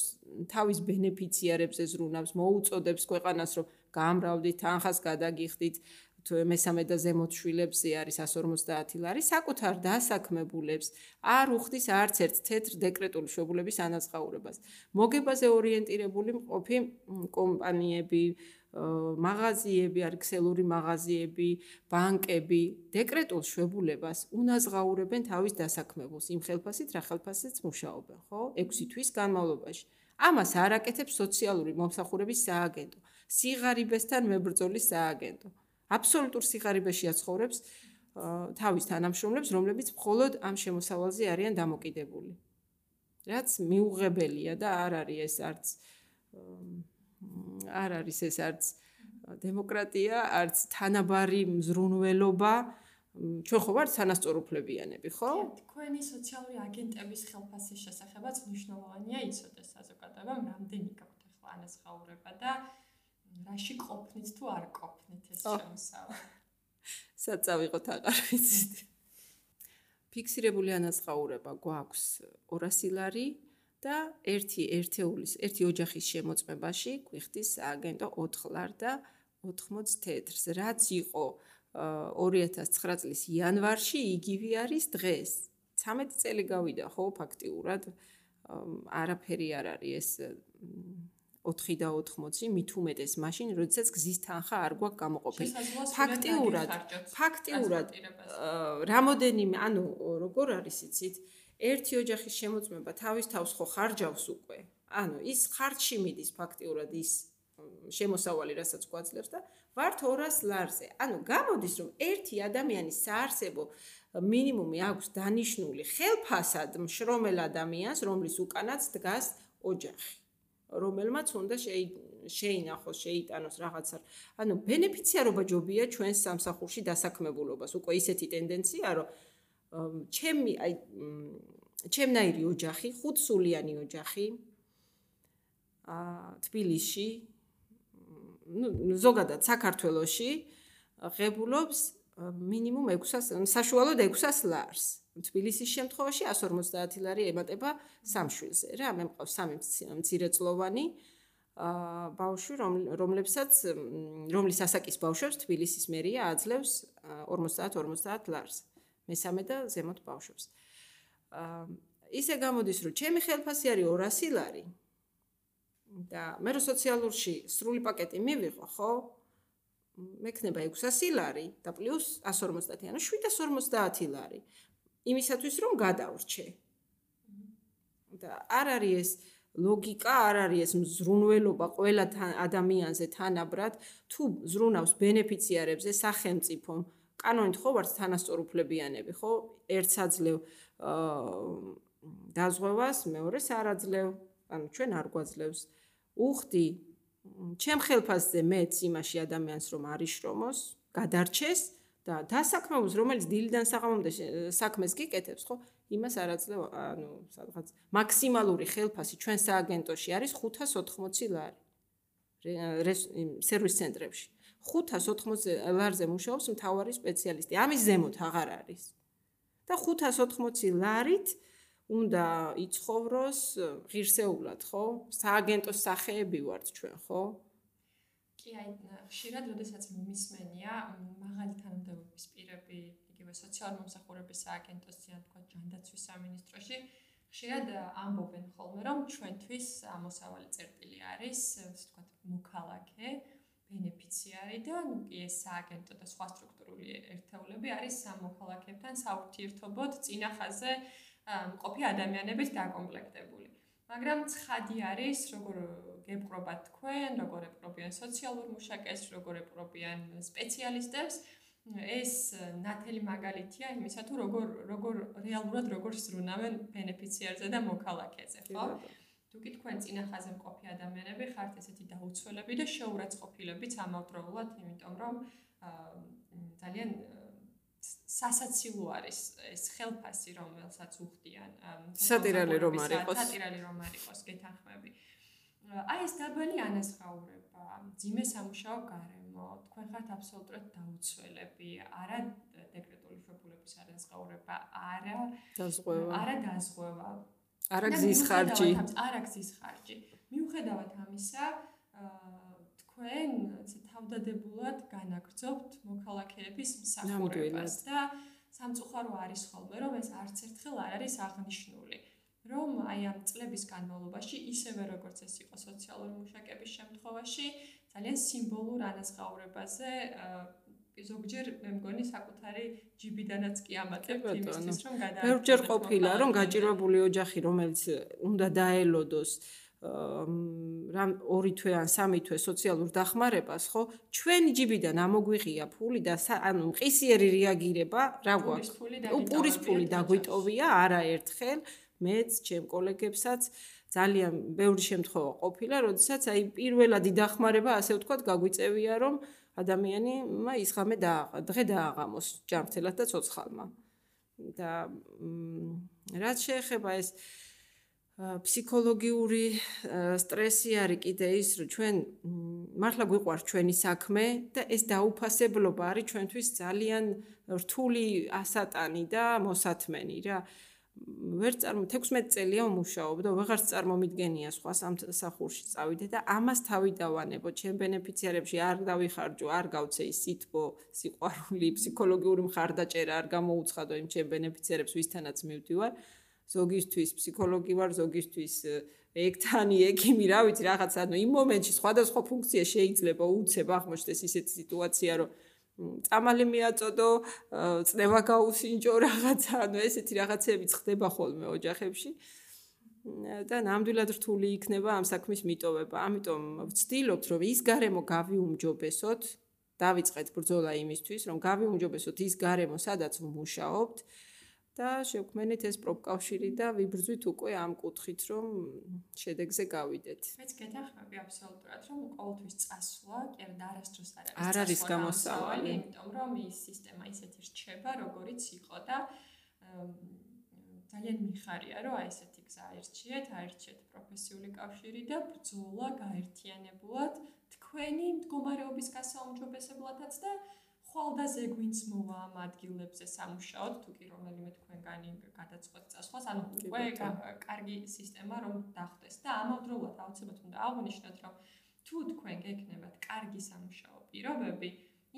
თავის 0.51 0.79
ბენეფიციარებს 0.87 1.77
ეზრუნავს, 1.85 2.31
მოუწოდებს 2.39 3.03
ქვეყანას, 3.11 3.51
რომ 3.59 3.65
გაამრავლდით 3.95 4.57
თანხას 4.63 4.97
გადაგიხდით, 5.05 5.75
თუ 6.25 6.41
მესამე 6.49 6.83
და 6.89 6.97
ზემოთ 6.97 7.31
შვილებზე 7.37 7.89
არის 8.01 8.17
150 8.25 8.97
ლარი, 9.03 9.21
საკუთარ 9.21 9.73
დასაქმებულებს 9.85 10.87
არ 11.21 11.47
უხდის 11.53 11.85
არც 12.01 12.15
ერთ 12.25 12.35
თეთრ 12.49 12.73
დეკრეტული 12.81 13.29
შვებულების 13.29 13.77
ანაცხაურებას. 13.85 14.57
მოგებაზე 14.97 15.47
ორიენტირებული 15.53 16.31
მყოფი 16.39 16.77
კომპანიები, 17.37 18.23
მაღაზიები, 18.75 20.01
არქსელური 20.03 20.63
მაღაზიები, 20.67 21.49
ბანკები 21.91 22.63
დეკრეტულ 22.91 23.43
შვებულებას 23.47 24.19
უნაზღაურებენ 24.35 25.21
თავის 25.31 25.53
დასაქმებულს 25.55 26.27
იმ 26.35 26.41
ხელფასით, 26.43 26.89
რა 26.95 27.01
ხელფასიც 27.07 27.55
მუშაობენ, 27.63 28.19
ხო? 28.27 28.41
6 28.59 28.89
თვის 28.91 29.09
განმავლობაში. 29.15 29.85
ამას 30.15 30.51
არ 30.55 30.71
აკეთებს 30.79 31.13
სოციალური 31.15 31.71
მომსახურების 31.79 32.39
სააგენტო, 32.47 32.99
სიღარიბესთან 33.37 34.23
მებრძოლის 34.31 34.85
სააგენტო. 34.91 35.47
აბსოლუტურ 35.95 36.43
სიღარიბეში 36.51 37.05
აცხოვრებს 37.11 37.57
თავის 38.59 38.85
თანამშრომლებს, 38.91 39.49
რომლებიც 39.55 39.87
მხოლოდ 39.95 40.39
ამ 40.39 40.55
შემოსავალზე 40.55 41.23
არიან 41.35 41.53
დამოკიდებული. 41.59 42.31
რაც 43.27 43.49
მიუღებელია 43.71 44.53
და 44.55 44.69
არ 44.85 44.91
არის 45.03 45.19
ეს 45.27 45.35
არც 45.49 45.65
არ 47.71 47.91
არის 47.99 48.19
ეს 48.29 48.37
არც 48.47 48.63
დემოკრატია, 49.41 50.17
არც 50.39 50.57
თანაბარი 50.75 51.41
მზრუნველობა. 51.49 52.53
ჩვენ 53.47 53.61
ხო 53.63 53.71
ვართ 53.75 53.89
თანასწორუფლებიანები, 53.95 55.09
ხო? 55.17 55.31
თქვენი 55.63 56.01
სოციალური 56.03 56.57
აგენტების 56.67 57.21
ხელფასის 57.31 57.79
შესახებაც 57.85 58.35
მნიშვნელოვანია 58.45 59.19
იცოდეს 59.29 59.67
საზოგადოებამ, 59.75 60.41
რამდენი 60.51 60.91
გაქვთ 60.99 61.21
ახლა 61.31 61.47
ანაზღაურება 61.55 62.31
და 62.43 62.51
რაში 63.47 63.75
ყოფნით 63.79 64.27
თუ 64.35 64.43
არ 64.57 64.65
ყოფნით 64.75 65.25
ეს 65.31 65.41
შემოსავალი. 65.47 66.27
საწავიღოთ 67.25 67.85
აღარ 67.95 68.19
ვიცით. 68.29 68.75
ფიქსირებული 70.15 70.71
ანაზღაურება 70.79 71.51
გვაქვს 71.63 72.03
200 72.51 72.91
ლარი 72.95 73.25
და 73.85 73.97
ერთი 74.25 74.63
ერთეულის, 74.79 75.37
ერთი 75.45 75.63
ოჯახის 75.69 76.05
შემოწმებაში 76.13 76.93
გვიხდის 77.05 77.49
აგენტო 77.71 78.07
4 78.17 78.49
ლარ 78.55 78.71
და 78.81 78.91
80 79.45 80.01
თეთრს. 80.01 80.43
რაც 80.57 80.81
იყო 81.05 81.25
2009 81.75 82.97
წლის 83.01 83.21
იანვარში, 83.29 83.99
იგივე 84.17 84.49
არის 84.65 84.85
დღეს. 84.95 85.31
13 85.77 86.17
წელი 86.17 86.43
გავიდა, 86.49 86.85
ხო, 86.95 87.05
ფაქტიურად 87.19 87.83
არაფერი 88.89 89.47
არ 89.59 89.65
არის 89.75 89.89
ეს 89.99 90.09
4 91.45 91.77
და 91.77 91.87
80 91.93 92.49
მით 92.55 92.69
უმეტეს 92.79 93.13
მაშინ, 93.21 93.53
როდესაც 93.59 93.87
გზის 93.93 94.19
თანხა 94.25 94.57
არ 94.65 94.73
გვაქვს 94.81 95.01
გამოყოფილი. 95.03 95.51
ფაქტიურად, 95.93 96.69
ფაქტიურად 97.13 97.87
რამოდენიმე, 98.89 99.57
ანუ 99.67 99.83
როგორ 100.25 100.47
არის 100.57 100.77
იცით? 100.89 101.15
ერთი 101.59 101.93
ოჯახის 102.03 102.33
შემოწმება 102.41 102.91
თავის 102.99 103.27
თავს 103.33 103.51
ხო 103.57 103.65
ხარჯავს 103.73 104.25
უკვე. 104.35 104.57
ანუ 105.01 105.17
ის 105.31 105.39
ხარჯში 105.55 105.97
მიდის 106.05 106.29
ფაქტიურად 106.39 106.89
ის 106.95 107.11
შემოსავალი, 107.97 108.53
რასაც 108.59 108.83
გვაძლევს 108.91 109.29
და 109.33 109.39
ვართ 109.75 109.99
200 110.03 110.43
ლარზე. 110.49 110.87
ანუ 111.03 111.17
გამოდის 111.23 111.75
რომ 111.79 111.89
ერთი 111.99 112.35
ადამიანის 112.47 112.97
საარსებო 113.05 113.63
მინიმუმი 114.31 114.79
აქვს 114.89 115.07
დანიშნული 115.19 115.83
ხელფასად 115.95 116.71
მშრომელ 116.85 117.37
ადამიანს, 117.49 117.99
რომლის 118.07 118.35
უკანაც 118.45 118.81
დგას 118.95 119.25
ოჯახი. 119.71 120.13
რომელმაც 120.75 121.27
უნდა 121.39 121.55
შეინახოს, 122.27 122.97
შეიტანოს 123.05 123.55
რაღაცა. 123.63 123.97
ანუ 124.41 124.53
ბენეფიციარობა 124.67 125.41
ჯობია 125.51 125.83
ჩვენს 125.93 126.19
სამსახურში 126.25 126.81
დასაქმებულობას. 126.89 127.71
უკვე 127.79 127.91
ისეთი 128.01 128.25
ტენდენცია, 128.33 128.87
რომ 128.97 129.07
ჩემი 130.09 130.51
აი 130.61 130.73
ჩემნაირი 131.91 132.43
ოჯახი, 132.49 132.87
ხუთსულიანი 132.99 133.73
ოჯახი 133.85 134.25
აა 135.85 136.29
თბილისში 136.47 137.07
ну 138.45 138.67
ზოგადად 138.97 139.41
საქართველოში 139.45 140.29
ღებულობს 141.17 141.79
მინიმუმ 142.51 142.87
600 142.95 143.45
საშუალოდ 143.49 143.99
600 144.01 144.47
ლარს. 144.49 144.85
თბილისის 145.15 145.69
შემთხვევაში 145.71 146.23
150 146.27 146.99
ლარი 147.05 147.23
ემატება 147.31 147.75
სამშვილზე 148.03 148.67
რა. 148.79 148.89
მე 148.97 149.03
მყავს 149.09 149.31
სამი 149.37 149.55
მცირეწლოვანი 149.99 150.85
აა 151.55 152.03
ბავშვი, 152.19 152.53
რომლებსაც 152.99 153.51
რომლის 154.35 154.59
ასაკის 154.65 154.97
ბავშვებს 154.99 155.39
თბილისის 155.43 155.85
მერია 155.87 156.31
აძლევს 156.35 156.73
50-50 157.31 158.31
ლარს. 158.33 158.57
მესამე 159.11 159.41
და 159.49 159.57
ზემოთ 159.73 159.99
ბავშვებს. 160.07 160.49
აა 161.31 161.65
ისე 162.15 162.35
გამოდის, 162.39 162.79
რომ 162.85 162.93
ჩემი 162.99 163.19
ხელფასი 163.25 163.65
არის 163.73 163.85
200 163.91 164.31
ლარი 164.35 164.63
და 166.11 166.23
მე 166.43 166.51
რო 166.55 166.61
სოციალურში 166.61 167.35
სრული 167.49 167.81
პაკეტი 167.85 168.19
მივიღო, 168.19 168.65
ხო? 168.75 168.91
მექნება 169.95 170.59
600 170.75 171.11
ლარი 171.15 171.45
და 171.63 171.71
პლუს 171.71 172.19
150, 172.27 172.89
ანუ 172.91 172.99
750 172.99 174.11
ლარი. 174.11 174.39
იმისათვის 175.05 175.55
რომ 175.63 175.73
გადავრჩე. 175.79 176.45
და 178.15 178.31
არ 178.47 178.67
არის 178.79 178.95
ეს 178.95 179.09
ლოგიკა, 179.59 180.13
არ 180.29 180.35
არის 180.45 180.61
ეს 180.65 180.73
მზრუნველობა 180.79 181.67
ყველა 181.75 182.05
ადამიანზე 182.47 183.05
თანაბრად, 183.11 183.73
თუ 184.11 184.23
ზრუნავს 184.51 184.91
ბენეფიციარებზე 184.99 185.91
სახელმწიფომ. 186.03 186.79
კანონით 187.21 187.57
ხო 187.61 187.69
ვართ 187.75 187.89
თანასწორუფლებიანები, 187.99 189.11
ხო? 189.19 189.31
ერთს 189.71 189.95
აძლევ 190.05 190.37
აა 190.79 191.83
დაზღვევას, 192.35 192.97
მეორეს 193.09 193.47
არ 193.55 193.67
აძლევ, 193.73 194.07
ანუ 194.53 194.65
ჩვენ 194.75 194.91
არ 194.99 195.07
გვაძლევს. 195.13 195.61
უხდი 196.15 196.65
ჩემ 197.57 197.79
ხელფასზე 197.81 198.39
მეც 198.45 198.73
იმაში 198.87 199.17
ადამიანს 199.25 199.65
რომ 199.73 199.83
არიშრომოს, 199.93 200.59
გადარჩეს 200.93 201.61
და 202.05 202.15
დასაქმებულს 202.29 202.93
რომელიც 202.99 203.25
დილიდან 203.25 203.65
საღამომდე 203.65 204.11
საქმეს 204.53 204.93
გიკეთებს, 204.93 205.43
ხო? 205.49 205.55
იმას 205.95 206.15
არ 206.21 206.29
აძლევ, 206.37 206.61
ანუ 206.69 207.09
სადღაც 207.33 207.67
მაქსიმალური 207.97 208.65
ხელფასი 208.69 209.15
ჩვენ 209.21 209.39
სააგენტოში 209.41 210.09
არის 210.17 210.31
580 210.37 211.29
ლარი. 211.33 211.57
სერვის 212.45 213.75
ცენტრებში. 213.79 214.27
580 214.65 215.71
ლარზე 215.77 216.05
მუშაობს 216.09 216.45
მთავარი 216.55 216.91
სპეციალისტი. 216.99 217.53
ამის 217.63 217.81
ზემოთ 217.87 218.15
აღარ 218.27 218.49
არის. 218.59 218.83
და 219.65 219.75
580 219.81 220.77
ლარით 220.77 221.27
უნდა 221.89 222.25
იცხოვროს 222.65 223.39
ღირსეულად, 223.89 224.61
ხო? 224.69 224.83
სააგენტოს 225.21 225.77
სახეები 225.85 226.39
ვართ 226.49 226.65
ჩვენ, 226.77 226.95
ხო? 227.05 227.21
კი, 228.41 228.49
აი, 228.61 228.69
ხშირად, 229.09 229.49
როდესაც 229.53 229.83
მომისმენია 229.93 230.73
მაღალი 231.21 231.53
თანამდებობის 231.61 232.25
პირები, 232.33 232.81
იგივე 233.13 233.33
სოციალური 233.37 233.81
მომსახურების 233.81 234.41
სააგენტოს 234.45 234.97
ძიან 235.05 235.21
თქვა 235.29 235.41
ჯანდაცვის 235.53 236.05
სამინისტროში, 236.09 236.77
ხშირად 237.33 237.69
ამბობენ 238.05 238.45
ხოლმე, 238.57 238.81
რომ 238.85 238.99
ჩვენთვის 239.13 239.69
ამოსავალი 239.93 240.49
წერტილი 240.57 240.99
არის, 241.13 241.41
ასე 241.65 241.87
თქვა, 241.89 242.03
მოქალაქე, 242.33 243.09
ბენეფიციარი 243.71 244.57
და 244.67 244.83
ნუ 244.89 244.97
კი 245.09 245.23
ეს 245.27 245.35
სააგენტო 245.45 245.97
და 246.01 246.05
სხვა 246.11 246.27
სტრუქტურული 246.33 246.93
ერთეულები 247.15 247.73
არის 247.77 247.95
სამოქალაქეებთან 248.05 249.01
საურთიერთობოდ 249.05 249.99
წინახაზე 250.07 250.73
მყოფი 251.55 251.83
ადამიანებით 251.91 252.49
დაკომპლექტებული. 252.59 253.49
მაგრამ 253.91 254.19
ცხადი 254.33 254.77
არის, 254.91 255.19
როგორ 255.35 255.57
გეპყრობათ 256.09 256.61
თქვენ, 256.69 257.17
როგორ 257.21 257.41
ეპყრობიან 257.49 257.91
სოციალურ 257.97 258.45
მუშაკებს, 258.53 259.03
როგორ 259.15 259.41
ეპყრობიან 259.43 259.99
სპეციალისტებს. 260.29 261.17
ეს 261.65 262.11
ნათელი 262.61 263.01
მაგალითია 263.09 263.71
იმისა, 263.75 264.01
თუ 264.05 264.17
როგორ 264.21 264.43
როგორ 264.71 264.95
რეალურად 265.25 265.65
როგორ 265.73 265.93
ზრუნავენ 266.05 266.53
ბენეფიციარზე 266.75 267.47
და 267.53 267.59
მოქალაქეზე, 267.69 268.39
ხო? 268.49 268.65
თუ 269.35 269.43
კი 269.43 269.51
თქვენ 269.59 269.77
წინახაზე 269.83 270.31
მყოფი 270.39 270.65
ადამიანები 270.75 271.25
ხართ 271.35 271.57
ესეთი 271.59 271.85
დაუცველები 271.91 272.53
და 272.59 272.65
შეურაცხყოფილებიც 272.75 273.73
ამავდროულად, 273.85 274.47
იმიტომ 274.61 274.93
რომ 275.03 275.15
ძალიან 276.61 276.89
სასაცილო 278.15 278.85
არის 278.97 279.19
ეს 279.51 279.63
ხელფასი 279.75 280.31
რომელსაც 280.39 280.93
უხდიან. 281.03 281.51
სატირალი 281.99 282.57
რომ 282.63 282.79
არ 282.85 282.91
იყოს. 282.99 283.17
სატირალი 283.19 283.59
რომ 283.65 283.77
არ 283.85 283.93
იყოს 283.99 284.19
გეთანხმები. 284.29 284.89
აი 285.91 285.99
ეს 286.07 286.13
დაბალი 286.21 286.57
ანასხაურება 286.69 287.65
ძიმე 288.01 288.23
სამუშაო 288.31 288.79
გარემო 288.93 289.47
თქვენ 289.67 289.85
ხართ 289.91 290.07
აბსოლუტურად 290.15 290.65
დაუცველები. 290.75 291.69
არა 292.01 292.19
დეკრეტული 292.73 293.19
შეფულების 293.27 293.73
ანასხაურება 293.83 294.55
არა 294.95 295.17
დაზღვევა. 295.59 296.09
არა 296.21 296.35
დაზღვევა 296.47 297.09
არა 297.73 297.89
გზის 297.95 298.21
ხარჯი. 298.27 298.69
არა 299.05 299.19
გზის 299.25 299.49
ხარჯი. 299.57 299.95
მიუხედავად 300.35 300.91
ამისა 301.05 301.45
თქვენ 302.81 303.31
თავდადებულად 303.91 304.77
განაგრძობთ 304.91 305.77
მოქალაქეების 305.89 306.71
მსახურებას 306.83 307.77
და 307.87 308.03
სამწუხარო 308.57 309.15
არის 309.25 309.43
ხოლმე 309.51 309.77
რომ 309.83 309.95
ეს 309.99 310.09
არც 310.21 310.43
ერთხელ 310.47 310.77
არ 310.85 310.91
არის 310.97 311.15
აღნიშნული 311.27 311.97
რომ 312.51 312.69
აი 312.91 313.01
ამ 313.11 313.19
წლების 313.29 313.63
განმავლობაში 313.73 314.37
ისევე 314.53 314.83
როგორც 314.93 315.23
ეს 315.27 315.35
იყო 315.43 315.55
სოციალური 315.65 316.11
მუშაკების 316.19 316.71
შემთხვევაში 316.77 317.47
ძალიან 317.95 318.17
სიმბოლურ 318.27 318.81
ანაზღაურებაზე 318.91 319.91
ზოგჯერ 320.95 321.47
მე 321.59 321.69
მგონი 321.75 322.03
საკუთარი 322.07 322.65
ჯიბიდანაც 323.03 323.57
კი 323.67 323.73
ამატებთ 323.83 324.25
იმისთვის 324.31 324.79
რომ 324.85 324.95
გადააჭრა. 325.03 325.23
ბევრჯერ 325.27 325.61
ყოფილა 325.67 326.11
რომ 326.21 326.29
გაჭირვებული 326.39 326.97
ოჯახი 327.09 327.39
რომელიც 327.47 327.79
უნდა 328.29 328.47
დაელოდოს 328.59 329.31
რამ 330.95 331.11
ორი 331.35 331.51
თვე 331.59 331.71
ან 331.77 331.87
სამი 331.91 332.19
თვე 332.25 332.37
სოციალურ 332.41 332.89
დახმარებას, 332.95 333.63
ხო? 333.69 333.81
ჩვენი 334.17 334.51
ჯიბიდან 334.57 334.97
ამოგვიღია 335.05 335.65
ფული 335.75 335.99
და 336.07 336.15
ანუ 336.49 336.63
მყისიერი 336.71 337.27
რეაგირება 337.37 338.01
რა 338.25 338.35
გვაქვს? 338.45 338.69
უპურის 339.19 339.57
ფული 339.65 339.85
დაგვიტოვია 339.93 340.65
არაერთხელ, 340.83 341.59
მეც, 342.01 342.29
ჩემ 342.47 342.65
კოლეგებსაც 342.71 343.41
ძალიან 343.95 344.33
ბევრი 344.57 344.83
შემთხვევა 344.89 345.31
ყოფილა, 345.43 345.75
როდესაც 345.87 346.21
აი 346.33 346.41
პირველადი 346.57 347.11
დახმარება, 347.21 347.71
ასე 347.79 347.91
ვთქვათ, 347.99 348.21
გაგვიწევია, 348.29 348.93
რომ 349.03 349.13
ადამიანი 349.21 349.44
ადამიანმა 349.61 350.53
ის 350.59 350.71
ღამე 350.75 350.95
დააღა, 350.99 351.39
დღე 351.49 351.63
დააღამოს 351.71 352.27
ჯამრთელად 352.51 352.95
და 352.99 353.05
ცოცხალმა. 353.11 353.65
და 354.35 354.71
რაც 356.11 356.37
შეეხება 356.43 356.89
ეს 356.99 357.15
ფსიქოლოგიური 358.19 359.45
სტრესი 360.23 360.71
არის 360.83 360.99
კიდე 361.07 361.29
ის, 361.39 361.49
რომ 361.59 361.67
ჩვენ 361.71 361.95
მართლა 362.83 363.05
გვიყვარს 363.11 363.47
ჩვენი 363.47 363.75
საქმე 363.79 364.25
და 364.55 364.61
ეს 364.75 364.83
დაუფასებლობა 364.91 365.83
არის 365.91 366.05
ჩვენთვის 366.11 366.47
ძალიან 366.59 367.03
რთული 367.63 368.05
ასატანი 368.41 369.03
და 369.07 369.25
მოსათმენი 369.39 370.17
რა. 370.27 370.37
აა 370.43 370.74
ვერ 371.35 371.55
წარმო 371.59 371.83
16 371.91 372.29
წელია 372.33 372.65
ვმუშაობ 372.69 373.21
და 373.25 373.31
ვეღარ 373.35 373.61
წარმომიდგენია 373.69 374.51
სხვა 374.55 374.73
სამსახურში 374.79 375.63
წავიდე 375.71 376.07
და 376.13 376.19
ამას 376.35 376.61
თავი 376.69 376.91
დავანებო 377.01 377.51
ჩემ 377.59 377.79
ბენეფიციარებში 377.81 378.61
არ 378.69 378.83
დავიხარჯო, 378.89 379.47
არ 379.59 379.67
გავცე 379.75 380.07
ის 380.11 380.19
სიტყვა, 380.25 380.63
სიყვარული, 380.99 381.71
ფსიქოლოგიური 381.77 382.45
მხარდაჭერა 382.47 383.17
არ 383.19 383.27
გამოუცხადო 383.35 383.99
იმ 384.01 384.07
ჩემ 384.15 384.27
ბენეფიციარებს 384.31 384.95
ვისთანაც 384.95 385.37
მივდივარ. 385.49 385.91
ზოგისთვის 386.45 387.09
ფსიქოლოგი 387.17 387.73
ვარ, 387.75 387.91
ზოგისთვის 387.99 388.55
ექთანი, 389.15 389.77
ექიმი, 389.89 390.25
რა 390.29 390.39
ვიცი, 390.45 390.63
რაღაც 390.69 390.93
ანუ 391.03 391.15
იმ 391.25 391.31
მომენტში 391.35 391.73
სხვადასხვა 391.79 392.21
ფუნქცია 392.29 392.63
შეიძლება 392.69 393.25
უცებ 393.25 393.69
აღმოჩნდეს 393.77 394.19
ისეთი 394.29 394.51
სიტუაცია, 394.59 395.11
რომ 395.19 395.29
წამალი 395.75 396.45
მიაწოდო, 396.47 397.09
წნევა 397.89 398.19
გაუსინჯო 398.31 398.93
რაღაცა, 399.05 399.53
ანუ 399.67 399.77
ესეთი 399.87 400.13
რაღაცები 400.21 400.65
ხდება 400.71 401.07
ხოლმე 401.11 401.47
ოჯახებში. 401.51 402.11
და 403.45 403.61
ნამდვილად 403.61 404.09
რთული 404.17 404.47
იქნება 404.57 404.97
ამ 404.97 405.05
საქმის 405.05 405.45
მიტოვება. 405.45 405.97
ამიტომ 406.09 406.41
ვცდილობთ, 406.73 407.25
რომ 407.31 407.41
ის 407.45 407.59
გარემო 407.61 408.01
გავიუმჯობესოთ, 408.01 409.21
დავიწყეთ 409.77 410.27
ბრძოლა 410.33 410.71
იმისთვის, 410.81 411.21
რომ 411.29 411.37
გავიუმჯობესოთ 411.37 412.17
ის 412.25 412.33
გარემო, 412.41 412.77
სადაც 412.81 413.13
ვმუშაობთ. 413.21 413.97
და 414.75 414.89
შევქმენით 415.09 415.61
ეს 415.69 415.77
პროპკავშირი 415.83 416.49
და 416.59 416.67
ვიბრძვით 416.75 417.23
უკვე 417.31 417.51
ამ 417.63 417.71
კუთხით, 417.79 418.21
რომ 418.31 418.45
შედეგზე 419.21 419.63
გავიდეთ. 419.75 420.21
მეც 420.41 420.51
გეთახმები 420.59 421.15
აბსოლუტურად, 421.23 421.81
რომ 421.89 421.99
ყოველთვის 422.19 422.55
წასვლა, 422.65 423.17
არა, 423.45 423.55
არასდროს 423.71 424.11
არ 424.19 424.25
არის. 424.25 424.35
არ 424.47 424.55
არის 424.63 424.81
გამოსავალი, 424.91 425.71
იმიტომ 425.75 426.09
რომ 426.19 426.29
ის 426.43 426.57
სისტემა 426.67 427.03
ისეთი 427.13 427.39
რჩება, 427.47 427.91
როგორიც 428.03 428.41
იყო 428.59 428.77
და 428.89 428.97
ძალიან 430.91 431.17
მიხარია, 431.27 431.77
რომ 431.85 431.93
აი 431.99 432.07
ესეთი 432.11 432.41
გზა 432.47 432.65
ერჩიეთ, 432.79 433.25
აერჩიეთ 433.39 433.79
პროფესიული 433.91 434.49
კავშირი 434.59 435.01
და 435.11 435.17
ბრძოლა 435.31 435.87
გაერთიანებულად 436.03 437.13
თქვენი 437.55 438.07
მდგომარეობის 438.19 438.87
გასაუმჯობესებლადაც 438.95 440.13
და 440.23 440.31
ხვალდაზე 440.95 441.41
გვინც 441.51 441.79
მოვა 441.91 442.17
ამ 442.25 442.35
ადგილებზე 442.45 443.05
სამუშაოდ, 443.13 443.73
თუ 443.83 443.93
კი 443.99 444.05
რომელიმე 444.11 444.51
თქვენგანი 444.59 445.09
გადაწყვეტ 445.39 445.89
წასვლას, 445.93 446.27
ანუ 446.31 446.43
უკვე 446.59 446.83
კარგი 447.47 447.75
სისტემა 447.95 448.37
რომ 448.45 448.61
დახდეს. 448.77 449.15
და 449.25 449.29
ამავდროულად 449.43 449.99
აუცილებლად 450.05 450.45
უნდა 450.47 450.61
აღნიშნოთ, 450.67 451.17
რომ 451.25 451.35
თუ 451.85 451.95
თქვენ 452.11 452.37
გეკნებათ 452.45 452.95
კარგი 453.07 453.41
სამუშაო 453.49 453.99
პირობები, 454.13 454.69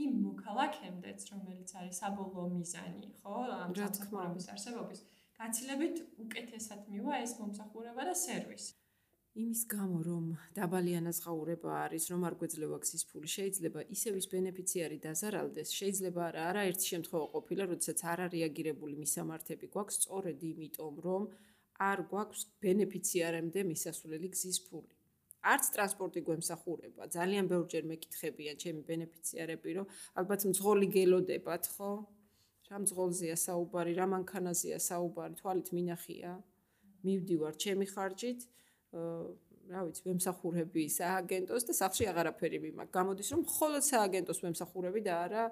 იმ 0.02 0.12
მოქალაქემდეც, 0.26 1.20
რომელიც 1.34 1.70
არის 1.78 2.02
საბოლოო 2.02 2.48
მიზანი, 2.58 3.06
ხო, 3.22 3.38
ამ 3.62 3.72
სამსახურების 3.78 4.50
არსებობის, 4.54 5.00
გაცილებით 5.38 5.96
უკეთესად 6.26 6.82
მივა 6.94 7.22
ეს 7.22 7.38
მომსახურება 7.40 8.10
და 8.10 8.14
სერვისი. 8.26 8.74
იმის 9.38 9.60
გამო 9.70 9.98
რომ 10.02 10.30
დაბალი 10.58 10.94
ანაზღაურება 10.98 11.74
არის, 11.86 12.06
რომ 12.10 12.24
არ 12.26 12.36
გვეძლევა 12.42 12.78
გზის 12.82 13.04
ფული, 13.10 13.30
შეიძლება 13.30 13.84
ისევ 13.96 14.18
ის 14.18 14.28
ბენეფიციარი 14.34 14.98
დაზარალდეს, 15.04 15.74
შეიძლება 15.78 16.22
არა 16.30 16.42
არაერთი 16.52 16.86
შემთხვევა 16.92 17.28
ყოფილა, 17.34 17.68
როდესაც 17.72 18.02
არ 18.14 18.24
არეაგირებული 18.28 18.96
მისამართები 19.04 19.70
გვაქვს, 19.78 19.98
სწორედ 20.02 20.42
იმიტომ, 20.52 20.96
რომ 21.06 21.30
არ 21.90 22.00
გვაქვს 22.10 22.42
ბენეფიციარემდე 22.66 23.60
მისასვლელი 23.70 24.28
გზის 24.34 24.60
ფული. 24.66 24.94
არც 25.54 25.66
ტრანსპორტი 25.78 26.20
გვემსახურება. 26.28 27.04
ძალიან 27.14 27.46
ბევრჯერ 27.54 27.84
მეკითხებიან 27.94 28.56
ჩემი 28.58 28.82
ბენეფიციარები, 28.90 29.70
რომ 29.78 29.86
ალბათ 30.18 30.42
მძღოლი 30.50 30.88
გელოდებათ, 30.98 31.64
ხო? 31.78 31.92
რა 32.74 32.78
მძღოლზეა 32.84 33.38
საუბარი, 33.46 33.94
რა 34.02 34.06
მანქანაზეა 34.18 34.80
საუბარი, 34.82 35.34
თვალით 35.40 35.70
მინახია. 35.78 36.32
მივდივარ 37.06 37.54
ჩემი 37.64 37.86
ხარჯით, 37.94 38.42
რა 38.94 39.82
ვიცი, 39.84 40.02
მემსახურები 40.08 40.84
სააგენტოს 40.88 41.64
და 41.68 41.74
სახში 41.76 42.04
აღარაფერი 42.12 42.60
მიმაქვს. 42.66 42.94
გამოდის 42.98 43.28
რომ 43.34 43.42
მხოლოდ 43.44 43.84
სააგენტოს 43.92 44.40
მემსახურები 44.46 45.02
და 45.04 45.14
არა 45.28 45.44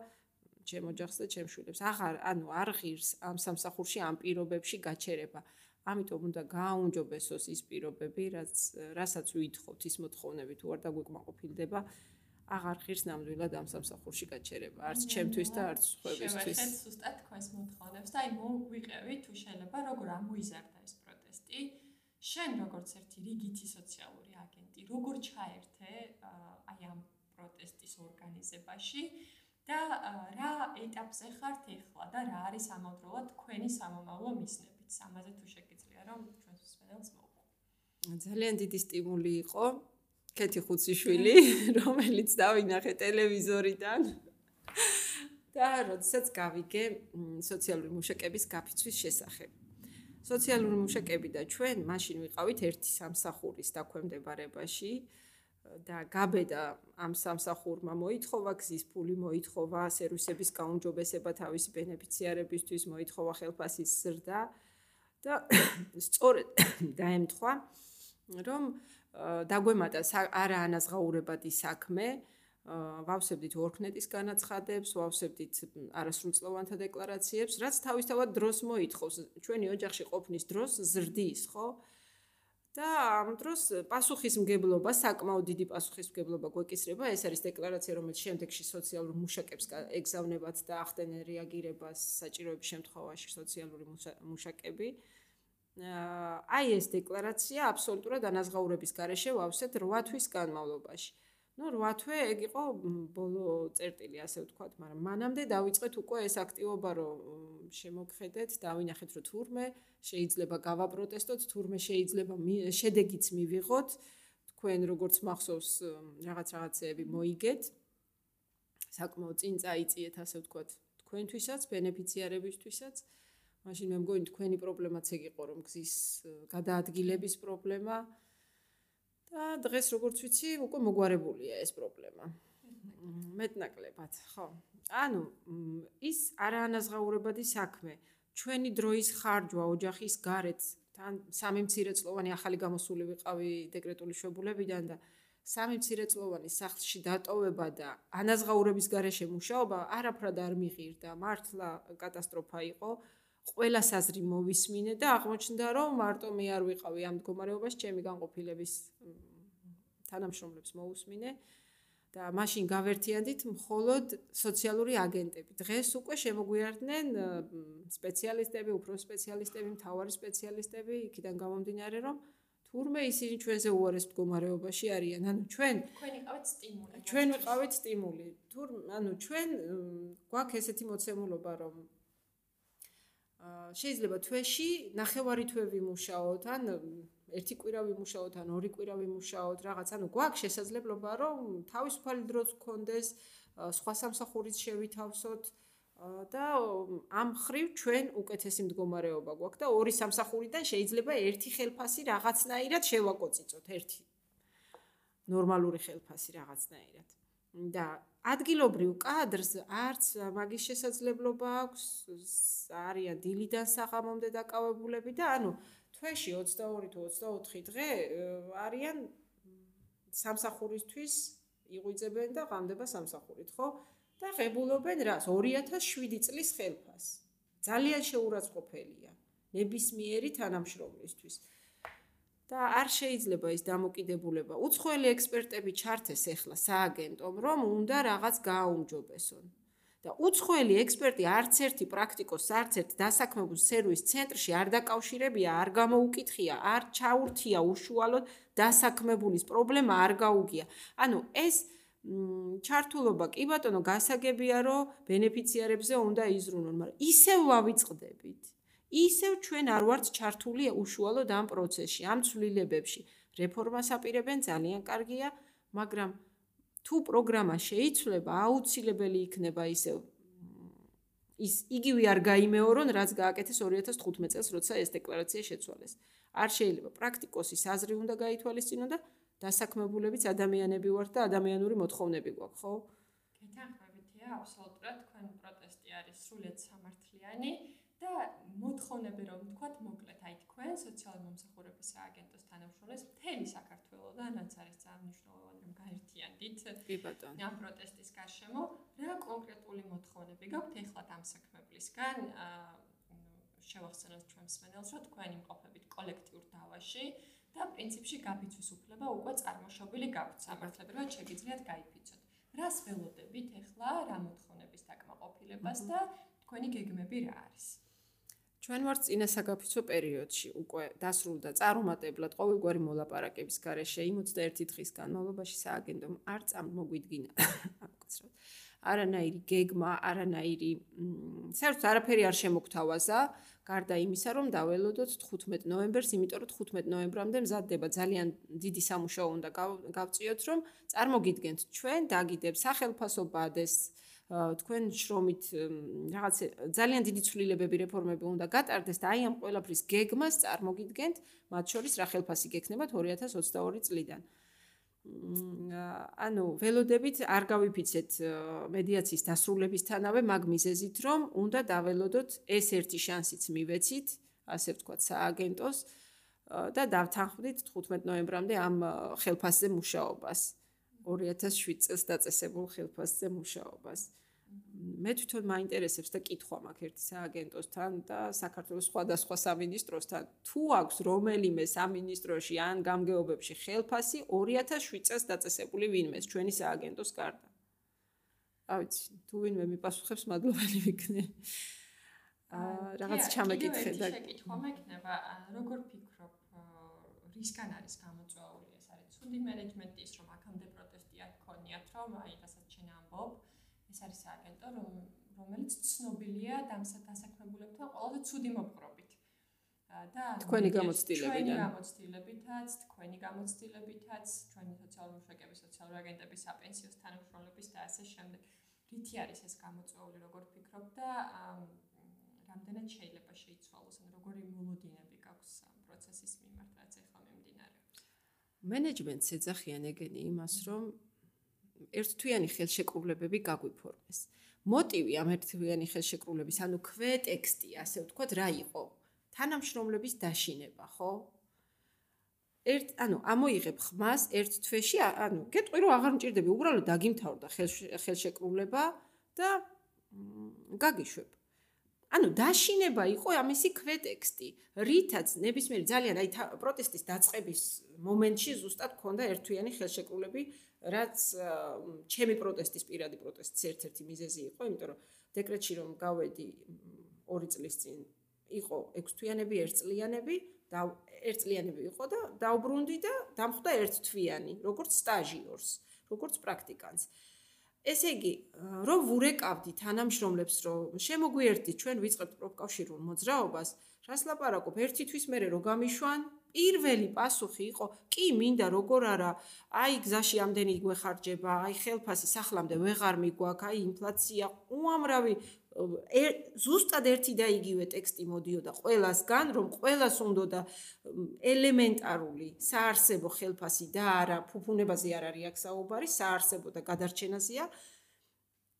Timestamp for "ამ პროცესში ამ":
261.39-262.19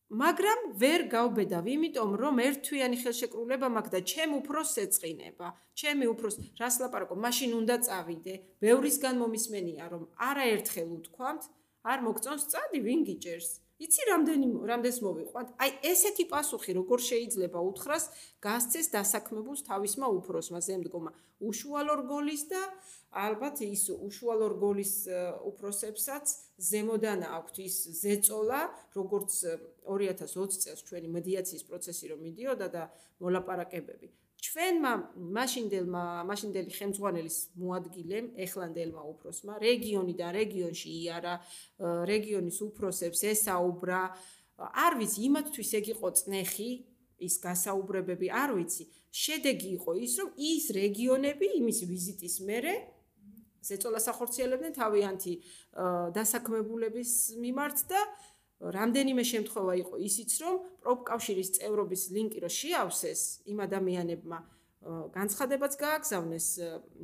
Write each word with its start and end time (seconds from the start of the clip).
მაგრამ 0.06 0.78
ვერ 0.78 1.02
გავბედავ, 1.10 1.66
იმიტომ 1.66 2.10
რომ 2.14 2.36
ერთთვიანი 2.38 2.96
ხელშეკრულება 3.02 3.66
მაქვს 3.74 3.90
და 3.90 4.00
ჩემ 4.06 4.32
უფროს 4.38 4.72
ეწყინება. 4.86 5.48
ჩემი 5.74 6.06
უფროს 6.14 6.36
რას 6.62 6.76
ლაპარაკობ, 6.78 7.18
მაშინ 7.26 7.50
უნდა 7.58 7.76
წავიდე. 7.90 8.34
ბევრისგან 8.62 9.18
მომისმენია, 9.18 9.84
რომ 9.90 10.06
არაერთხელ 10.14 10.88
უთქვამთ, 10.96 11.42
არ 11.90 11.98
მოგწონს 12.06 12.44
წადი, 12.54 12.78
ვინ 12.86 13.02
გიჭერს? 13.02 13.65
იცი 13.76 14.02
რამდენი 14.08 14.46
რამდენს 14.70 14.98
მოვიყვანთ? 15.04 15.48
აი 15.60 15.70
ესეთი 15.92 16.24
პასუხი 16.32 16.72
როგორ 16.80 16.98
შეიძლება 17.06 17.60
უთხრას 17.70 18.04
გასცეს 18.46 18.86
დასაქმებულს 18.96 19.64
თავისმა 19.68 20.08
უფროსმა 20.16 20.60
ზემდგომა 20.64 21.12
უშუალო 21.44 21.94
რგოლის 22.00 22.42
და 22.52 22.62
ალბათ 23.26 23.60
ის 23.68 23.84
უშუალო 23.92 24.46
რგოლის 24.56 24.92
უფროსებსაც 25.52 26.26
ზემოდან 26.56 27.20
აქვთ 27.28 27.56
ის 27.68 27.76
ზეწოლა 28.00 28.60
როგორც 28.96 29.32
2020 29.84 30.60
წელს 30.64 30.80
ჩვენი 30.88 31.08
მედიაციის 31.16 31.68
პროცესი 31.68 32.04
რომ 32.16 32.24
მიდიოდა 32.24 32.68
და 32.72 32.88
მოლაპარაკებები 33.20 34.08
ჩვენმა 34.36 34.92
მაშინდელმა 35.36 36.02
მაშინდელი 36.28 36.72
ხელმძღვანელის 36.76 37.38
მოადგილემ 37.60 38.26
ეხლანდელმა 38.44 39.02
უფროსმა 39.12 39.54
რეგიონიდან 39.62 40.30
რეგიონში 40.40 40.90
იარა 41.02 41.34
რეგიონის 42.12 42.58
უფროსებს 42.68 43.20
ესაუბრა. 43.32 44.02
არ 44.56 44.92
ვიცი 45.00 45.20
იმათთვის 45.28 45.70
ეგ 45.80 45.86
იყო 45.96 46.08
წნეხი 46.20 46.70
ის 47.26 47.34
გასაუბრებები 47.40 48.28
არ 48.42 48.50
ვიცი. 48.56 48.84
შედეგი 49.16 49.68
იყო 49.80 49.90
ის 50.04 50.12
რომ 50.20 50.28
ის 50.36 50.64
რეგიონები 50.76 51.46
იმის 51.60 51.78
ვიზიტის 51.88 52.36
მერე 52.44 52.74
ზეწოლას 53.66 54.06
ახორციელებდნენ 54.12 54.72
თავიანთი 54.76 55.34
დასაქმებულების 56.16 57.12
მიმართ 57.40 57.78
და 57.90 58.00
რამდენიმე 58.61 59.23
შემთხვევა 59.25 59.73
იყო 59.83 59.95
ისიც, 60.05 60.31
რომ 60.41 60.55
პროფკავშირის 60.85 61.49
წევრობის 61.57 62.01
ლინკი 62.13 62.39
რო 62.45 62.49
შეავსეს 62.61 63.21
იმ 63.51 63.57
ადამიანებმა 63.67 64.39
განცხადებაც 64.81 65.73
გააგზავნეს 65.77 66.47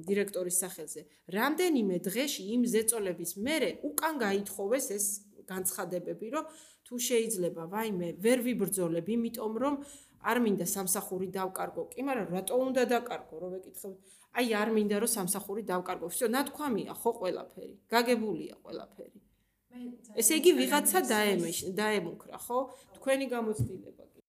დირექტორის 0.09 0.57
სახელზე. 0.63 1.01
რამდენიმე 1.29 1.95
დღეში 2.07 2.43
იმ 2.57 2.61
ზეწოლების 2.73 3.31
მერე 3.37 3.69
უკან 3.85 4.13
გაითხოვეს 4.17 4.85
ეს 4.97 5.05
განცხადებები, 5.45 6.27
რომ 6.35 6.45
თუ 6.87 6.95
შეიძლება, 6.97 7.63
ვაიმე, 7.73 8.09
ვერ 8.23 8.39
ვიბრძოლებ, 8.47 9.05
იმიტომ 9.15 9.53
რომ 9.61 9.75
არ 10.25 10.37
მინდა 10.43 10.65
სამსახური 10.65 11.27
დავკარგო. 11.37 11.83
კი, 11.93 12.01
მაგრამ 12.09 12.27
რატო 12.33 12.55
უნდა 12.57 12.83
დაკარგო, 12.93 13.35
რომ 13.41 13.49
ვეკითხებ? 13.55 13.93
აი, 14.37 14.47
არ 14.61 14.69
მინდა 14.75 14.95
რომ 15.03 15.11
სამსახური 15.17 15.61
დავკარგო. 15.71 16.07
всё, 16.09 16.25
ნათქვამია 16.33 16.93
ხო 16.97 17.11
ყველაფერი. 17.19 17.75
გაგებულია 17.93 18.55
ყველაფერი. 18.63 19.20
ესე 20.20 20.38
იგი 20.40 20.52
ვიღაცა 20.60 21.00
დაემეშ 21.12 21.58
დაემუქრა, 21.80 22.40
ხო? 22.46 22.58
თქვენი 22.96 23.26
გამოცდილება 23.34 24.04
კი. 24.12 24.20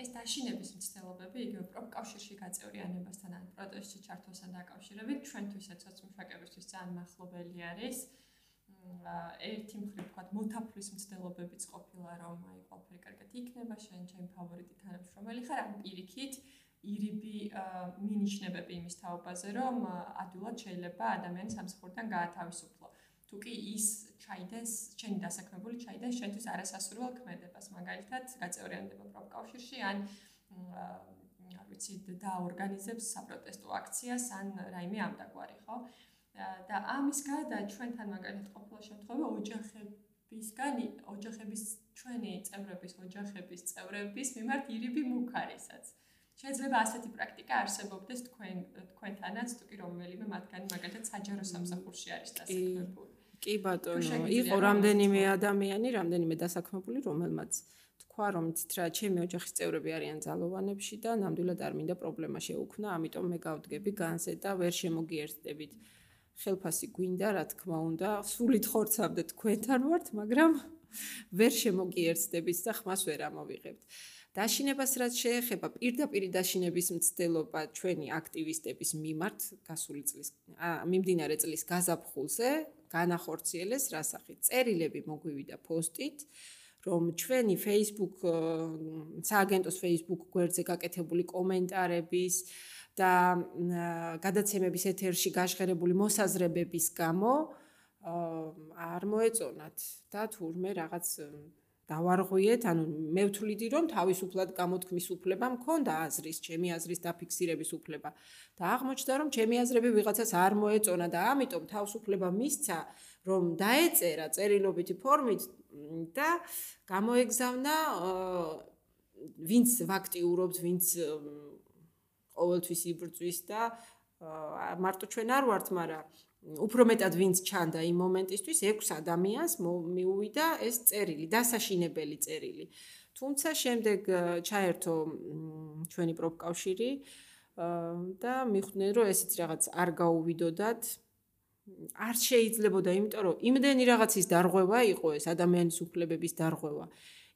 ეს 0.00 0.08
დაშინების 0.16 0.70
მცდელობები 0.76 1.38
იგივე 1.46 1.64
პროფკავშირში 1.74 2.34
გაწევრიანებასთან 2.40 3.32
ან 3.38 3.44
პროტესტში 3.56 3.98
ჩართვასთან 4.06 4.50
დაკავშირებით 4.58 5.20
ჩვენთვისაც 5.28 5.78
სოციალურშაკებისთვის 5.86 6.70
ძალიან 6.72 6.96
მახლობელი 7.00 7.58
არის. 7.72 7.98
ერთი 9.50 9.78
მხრივ 9.80 10.06
თქვა 10.10 10.22
მოთაფლის 10.36 10.88
მცდელობებიც 10.96 11.64
ყოფილა 11.72 12.12
რომ 12.22 12.44
აი 12.52 12.60
ყველაფერი 12.68 13.00
კარგად 13.06 13.34
იქნება 13.40 13.76
შენ 13.84 14.06
ჩემი 14.10 14.28
ფავორიტი 14.36 14.74
თანამშრომელი 14.82 15.42
ხარ 15.48 15.60
ან 15.64 15.74
პირიქით 15.84 16.38
ირიბი 16.92 17.34
მინიშნებები 18.06 18.72
იმის 18.80 18.96
თაობაზე 19.02 19.52
რომ 19.58 19.84
ადვილად 20.24 20.64
შეიძლება 20.64 21.12
ადამიანის 21.16 21.56
სამსხურიდან 21.60 22.12
გაათავისუფლო 22.16 22.92
თუ 23.30 23.38
კი 23.44 23.52
ის 23.74 23.86
ჩაიდეს 24.24 24.70
ჩემი 25.00 25.18
დასაქმებული 25.24 25.76
ჩაიდეს 25.84 26.16
შენთვის 26.20 26.46
არასასურველ 26.54 27.12
ქმედებას 27.18 27.66
მაგალითად 27.76 28.34
გაწევრიანდება 28.42 29.06
პროფკავშირში 29.14 29.78
ან 29.90 30.02
არ 31.60 31.66
ვიცი 31.70 31.94
დაორგანიზებს 32.24 33.10
საპროტესტო 33.14 33.76
აქციას 33.80 34.24
ან 34.38 34.50
რაიმე 34.74 35.00
ამდაგვარი 35.06 35.58
ხო? 35.66 35.76
და 36.70 36.76
ამის 36.96 37.20
გარდა 37.28 37.58
ჩვენთან 37.74 38.12
მაგალითად 38.14 38.50
ყოფილა 38.56 38.82
შემთხვევა 38.88 39.26
ოჯახებისგან 39.38 40.76
ოჯახების 41.14 41.62
ჩვენი 42.00 42.32
წევრების 42.50 42.92
ოჯახების 43.06 43.64
წევრების 43.70 44.28
მიმართ 44.36 44.70
ირიბი 44.74 45.02
მუქარისაც. 45.12 45.84
შეიძლება 46.40 46.76
ასეთი 46.84 47.08
პრაქტიკა 47.16 47.54
არსებობდეს 47.62 48.20
თქვენ 48.28 48.56
თქვენთანაც 48.92 49.48
თუ 49.60 49.64
კი 49.70 49.76
რომელიმე 49.84 50.26
მათგანი 50.34 50.66
მაგალითად 50.74 51.04
საჯარო 51.12 51.44
სამსახურში 51.54 52.08
არის 52.16 52.32
დასაქმებული 52.38 53.09
კი 53.44 53.54
ბატონო 53.64 54.24
იყო 54.40 54.56
რამდენიმე 54.68 55.20
ადამიანი 55.36 55.94
რამდენიმე 55.98 56.34
დასაქმებული 56.44 57.04
რომელმაც 57.08 57.62
თქვა 58.02 58.26
რომ 58.36 58.46
თით 58.58 58.72
რა 58.78 58.86
ჩემი 58.98 59.24
ოჯახის 59.26 59.56
წევრები 59.58 59.90
არიან 59.96 60.18
ძალოვანებში 60.26 60.96
და 61.04 61.14
ნამდვილად 61.22 61.60
არ 61.66 61.72
მინდა 61.78 61.94
პრობლემა 62.02 62.38
შეუქმნა 62.48 62.88
ამიტომ 62.96 63.26
მე 63.32 63.38
გავდგები 63.46 63.90
განზე 64.02 64.36
და 64.44 64.50
ვერ 64.60 64.74
შემოგიერთდებით 64.82 65.72
ხელფასი 66.40 66.86
გვინდა, 66.96 67.28
რა 67.36 67.44
თქმა 67.52 67.78
უნდა, 67.90 68.08
სულით 68.24 68.64
ხორცამდე 68.72 69.22
თქვენთან 69.32 69.82
ვართ, 69.92 70.06
მაგრამ 70.16 70.52
ვერ 71.36 71.52
შემოგიერთდებით 71.52 72.58
და 72.64 72.72
ხმას 72.80 73.00
ვერ 73.08 73.20
ამოვიღებთ. 73.28 73.80
დაშინებას 74.30 74.92
რაც 75.02 75.14
შეეხება 75.20 75.68
პირდაპირ 75.74 76.24
დაშინების 76.30 76.88
მცდელობა 76.96 77.60
ჩვენი 77.76 78.06
აქტივისტების 78.14 78.90
მიმართ 79.04 79.38
გასული 79.66 80.02
წლის 80.06 80.28
მიმდინარე 80.86 81.36
წლის 81.42 81.62
გაზაფხულზე 81.66 82.50
განახორციელეს 82.90 83.84
რასახით 83.94 84.38
წერილები 84.50 85.00
მოგვივიდა 85.06 85.56
პოსტით 85.66 86.26
რომ 86.86 87.02
ჩვენი 87.20 87.56
Facebook 87.60 88.14
სააგენტოს 89.30 89.76
Facebook 89.84 90.22
გვერდზე 90.32 90.62
გაკეთებული 90.70 91.24
კომენტარების 91.28 92.34
და 92.96 93.12
გადაცემების 94.24 94.84
ეთერში 94.92 95.30
გაჟღერებული 95.36 95.94
მოსაზრებების 96.00 96.86
გამო 96.96 97.32
არ 98.90 99.02
მოეწონათ 99.12 99.76
და 100.12 100.22
თურმე 100.34 100.70
რაღაც 100.80 101.06
დავარღვიეთ, 101.90 102.62
ანუ 102.70 102.82
მე 103.16 103.22
ვთვლიდი 103.28 103.66
რომ 103.74 103.84
თავისუფლად 103.90 104.50
გამოთქმის 104.54 105.06
უფლება 105.14 105.46
მქონდა 105.56 105.92
აზრის, 106.06 106.38
ჩემი 106.46 106.68
აზრის 106.76 107.00
დაფიქსირების 107.06 107.70
უფლება. 107.78 108.10
და 108.58 108.64
აღმოჩნდა 108.76 109.14
რომ 109.20 109.28
ჩემი 109.34 109.56
აზრები 109.62 109.90
ვიღაცას 109.98 110.30
არ 110.44 110.52
მოეწონა 110.62 111.06
და 111.10 111.20
ამიტომ 111.34 111.64
თავისუფლება 111.74 112.28
მისცა 112.30 112.78
რომ 113.26 113.42
დაეწერა 113.62 114.26
წერილობითი 114.36 114.94
ფორმით 115.02 115.42
და 116.14 116.28
გამოეგზავნა 116.92 117.74
ვინც 119.50 119.70
ვაქტიურობს, 119.90 120.56
ვინც 120.64 120.84
ყოველთვის 122.38 122.80
იბრძვის 122.92 123.38
და 123.50 123.60
მარტო 124.84 125.06
ჩვენ 125.12 125.28
არ 125.36 125.44
ვართ, 125.50 125.66
მაგრამ 125.76 126.04
უფრო 126.40 126.82
მეტად 126.88 127.14
ვინც 127.20 127.36
ჩანდა 127.44 127.80
იმ 127.84 127.96
მომენტისთვის 128.00 128.58
6 128.64 128.92
ადამიანს 128.96 129.52
მიუვიდა 129.60 130.46
ეს 130.64 130.76
წერილი, 130.88 131.26
დასაშინებელი 131.28 132.16
წერილი. 132.24 132.64
თუმცა 133.12 133.48
შემდეგ 133.62 134.00
ჩაერთო 134.48 134.94
ჩვენი 135.92 136.14
პროფკავშირი 136.20 136.90
და 138.24 138.34
მიხვდნენ 138.54 138.90
რომ 138.96 139.06
ესეც 139.12 139.32
რაღაც 139.36 139.62
არ 139.76 139.88
გაუვიდოდათ. 140.00 140.82
არ 141.94 142.14
შეიძლებოდა, 142.18 142.90
იმიტომ 142.98 143.22
რომ 143.26 143.36
იმდენი 143.50 143.84
რაღაცის 143.92 144.26
დარღვევა 144.32 144.78
იყო 144.96 145.08
ეს 145.18 145.24
ადამიანის 145.34 145.76
უფლებების 145.84 146.32
დარღვევა. 146.40 146.84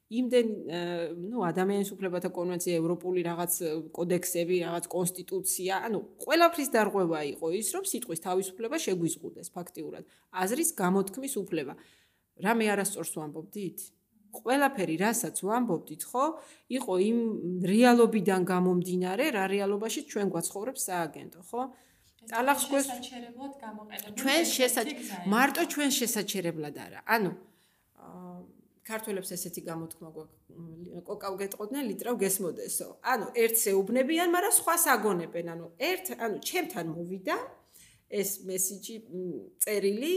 იმდენ 0.05 0.47
ნუ 1.17 1.39
ადამიანის 1.49 1.89
უფლებათა 1.95 2.29
კონვენცია, 2.29 2.77
ევროპული 2.77 3.25
რაღაც 3.25 3.53
კოდექსები, 3.89 4.55
რაღაც 4.61 4.85
კონსტიტუცია, 4.85 5.73
ანუ 5.89 5.99
ყველაფრის 6.21 6.69
დარღვევა 6.75 7.19
იყო 7.33 7.47
ის, 7.57 7.67
რომ 7.73 7.83
სიტყვის 7.89 8.21
თავისუფლება 8.21 8.77
შეგვიზღუდეს 8.85 9.49
ფაქტიურად. 9.49 10.03
აზრის 10.29 10.69
გამოთქმის 10.77 11.33
უფლება. 11.41 11.73
რამე 12.45 12.65
არასწორს 12.73 13.11
ვამბობდით? 13.17 13.79
ყველაფერი, 14.35 14.95
რასაც 14.99 15.35
ვამბობდით, 15.47 16.01
ხო, 16.11 16.25
იყო 16.69 16.93
იმ 17.09 17.19
რეალობიდან 17.71 18.41
გამომდინარე, 18.45 19.25
რა 19.31 19.45
რეალობაში 19.55 20.01
ჩვენ 20.11 20.27
გვაცხოვრებს 20.35 20.81
სააგენტო, 20.85 21.39
ხო? 21.49 21.61
ტალახს 22.29 22.65
გვეს 22.69 22.85
შესაჩერებლად 22.89 23.53
გამოყენებული. 23.63 24.17
ჩვენ 24.21 24.41
შესაჩერებლად 24.57 25.27
მარტო 25.33 25.63
ჩვენ 25.73 25.89
შესაჩერებლად 25.99 26.75
არა. 26.85 26.99
ანუ 27.15 27.31
ქართველებს 28.85 29.29
ესეთი 29.35 29.61
გამოთქმა 29.69 30.09
გვაქვს 30.15 31.03
კოკავ 31.09 31.33
გეტყოდნენ 31.41 31.83
ლიტრავ 31.89 32.15
გესმოდესო. 32.23 32.87
ანუ 33.01 33.25
ერთს 33.43 33.63
ეუბნებიან 33.73 34.29
მაგრამ 34.35 34.53
სხვას 34.59 34.83
აგონებენ 34.95 35.47
ანუ 35.53 35.67
ერთ 35.89 36.05
ანუ 36.25 36.37
ჩემთან 36.49 36.85
მოვიდა 36.95 37.37
ეს 38.19 38.29
მესიჯი 38.45 38.95
წერილი 39.63 40.13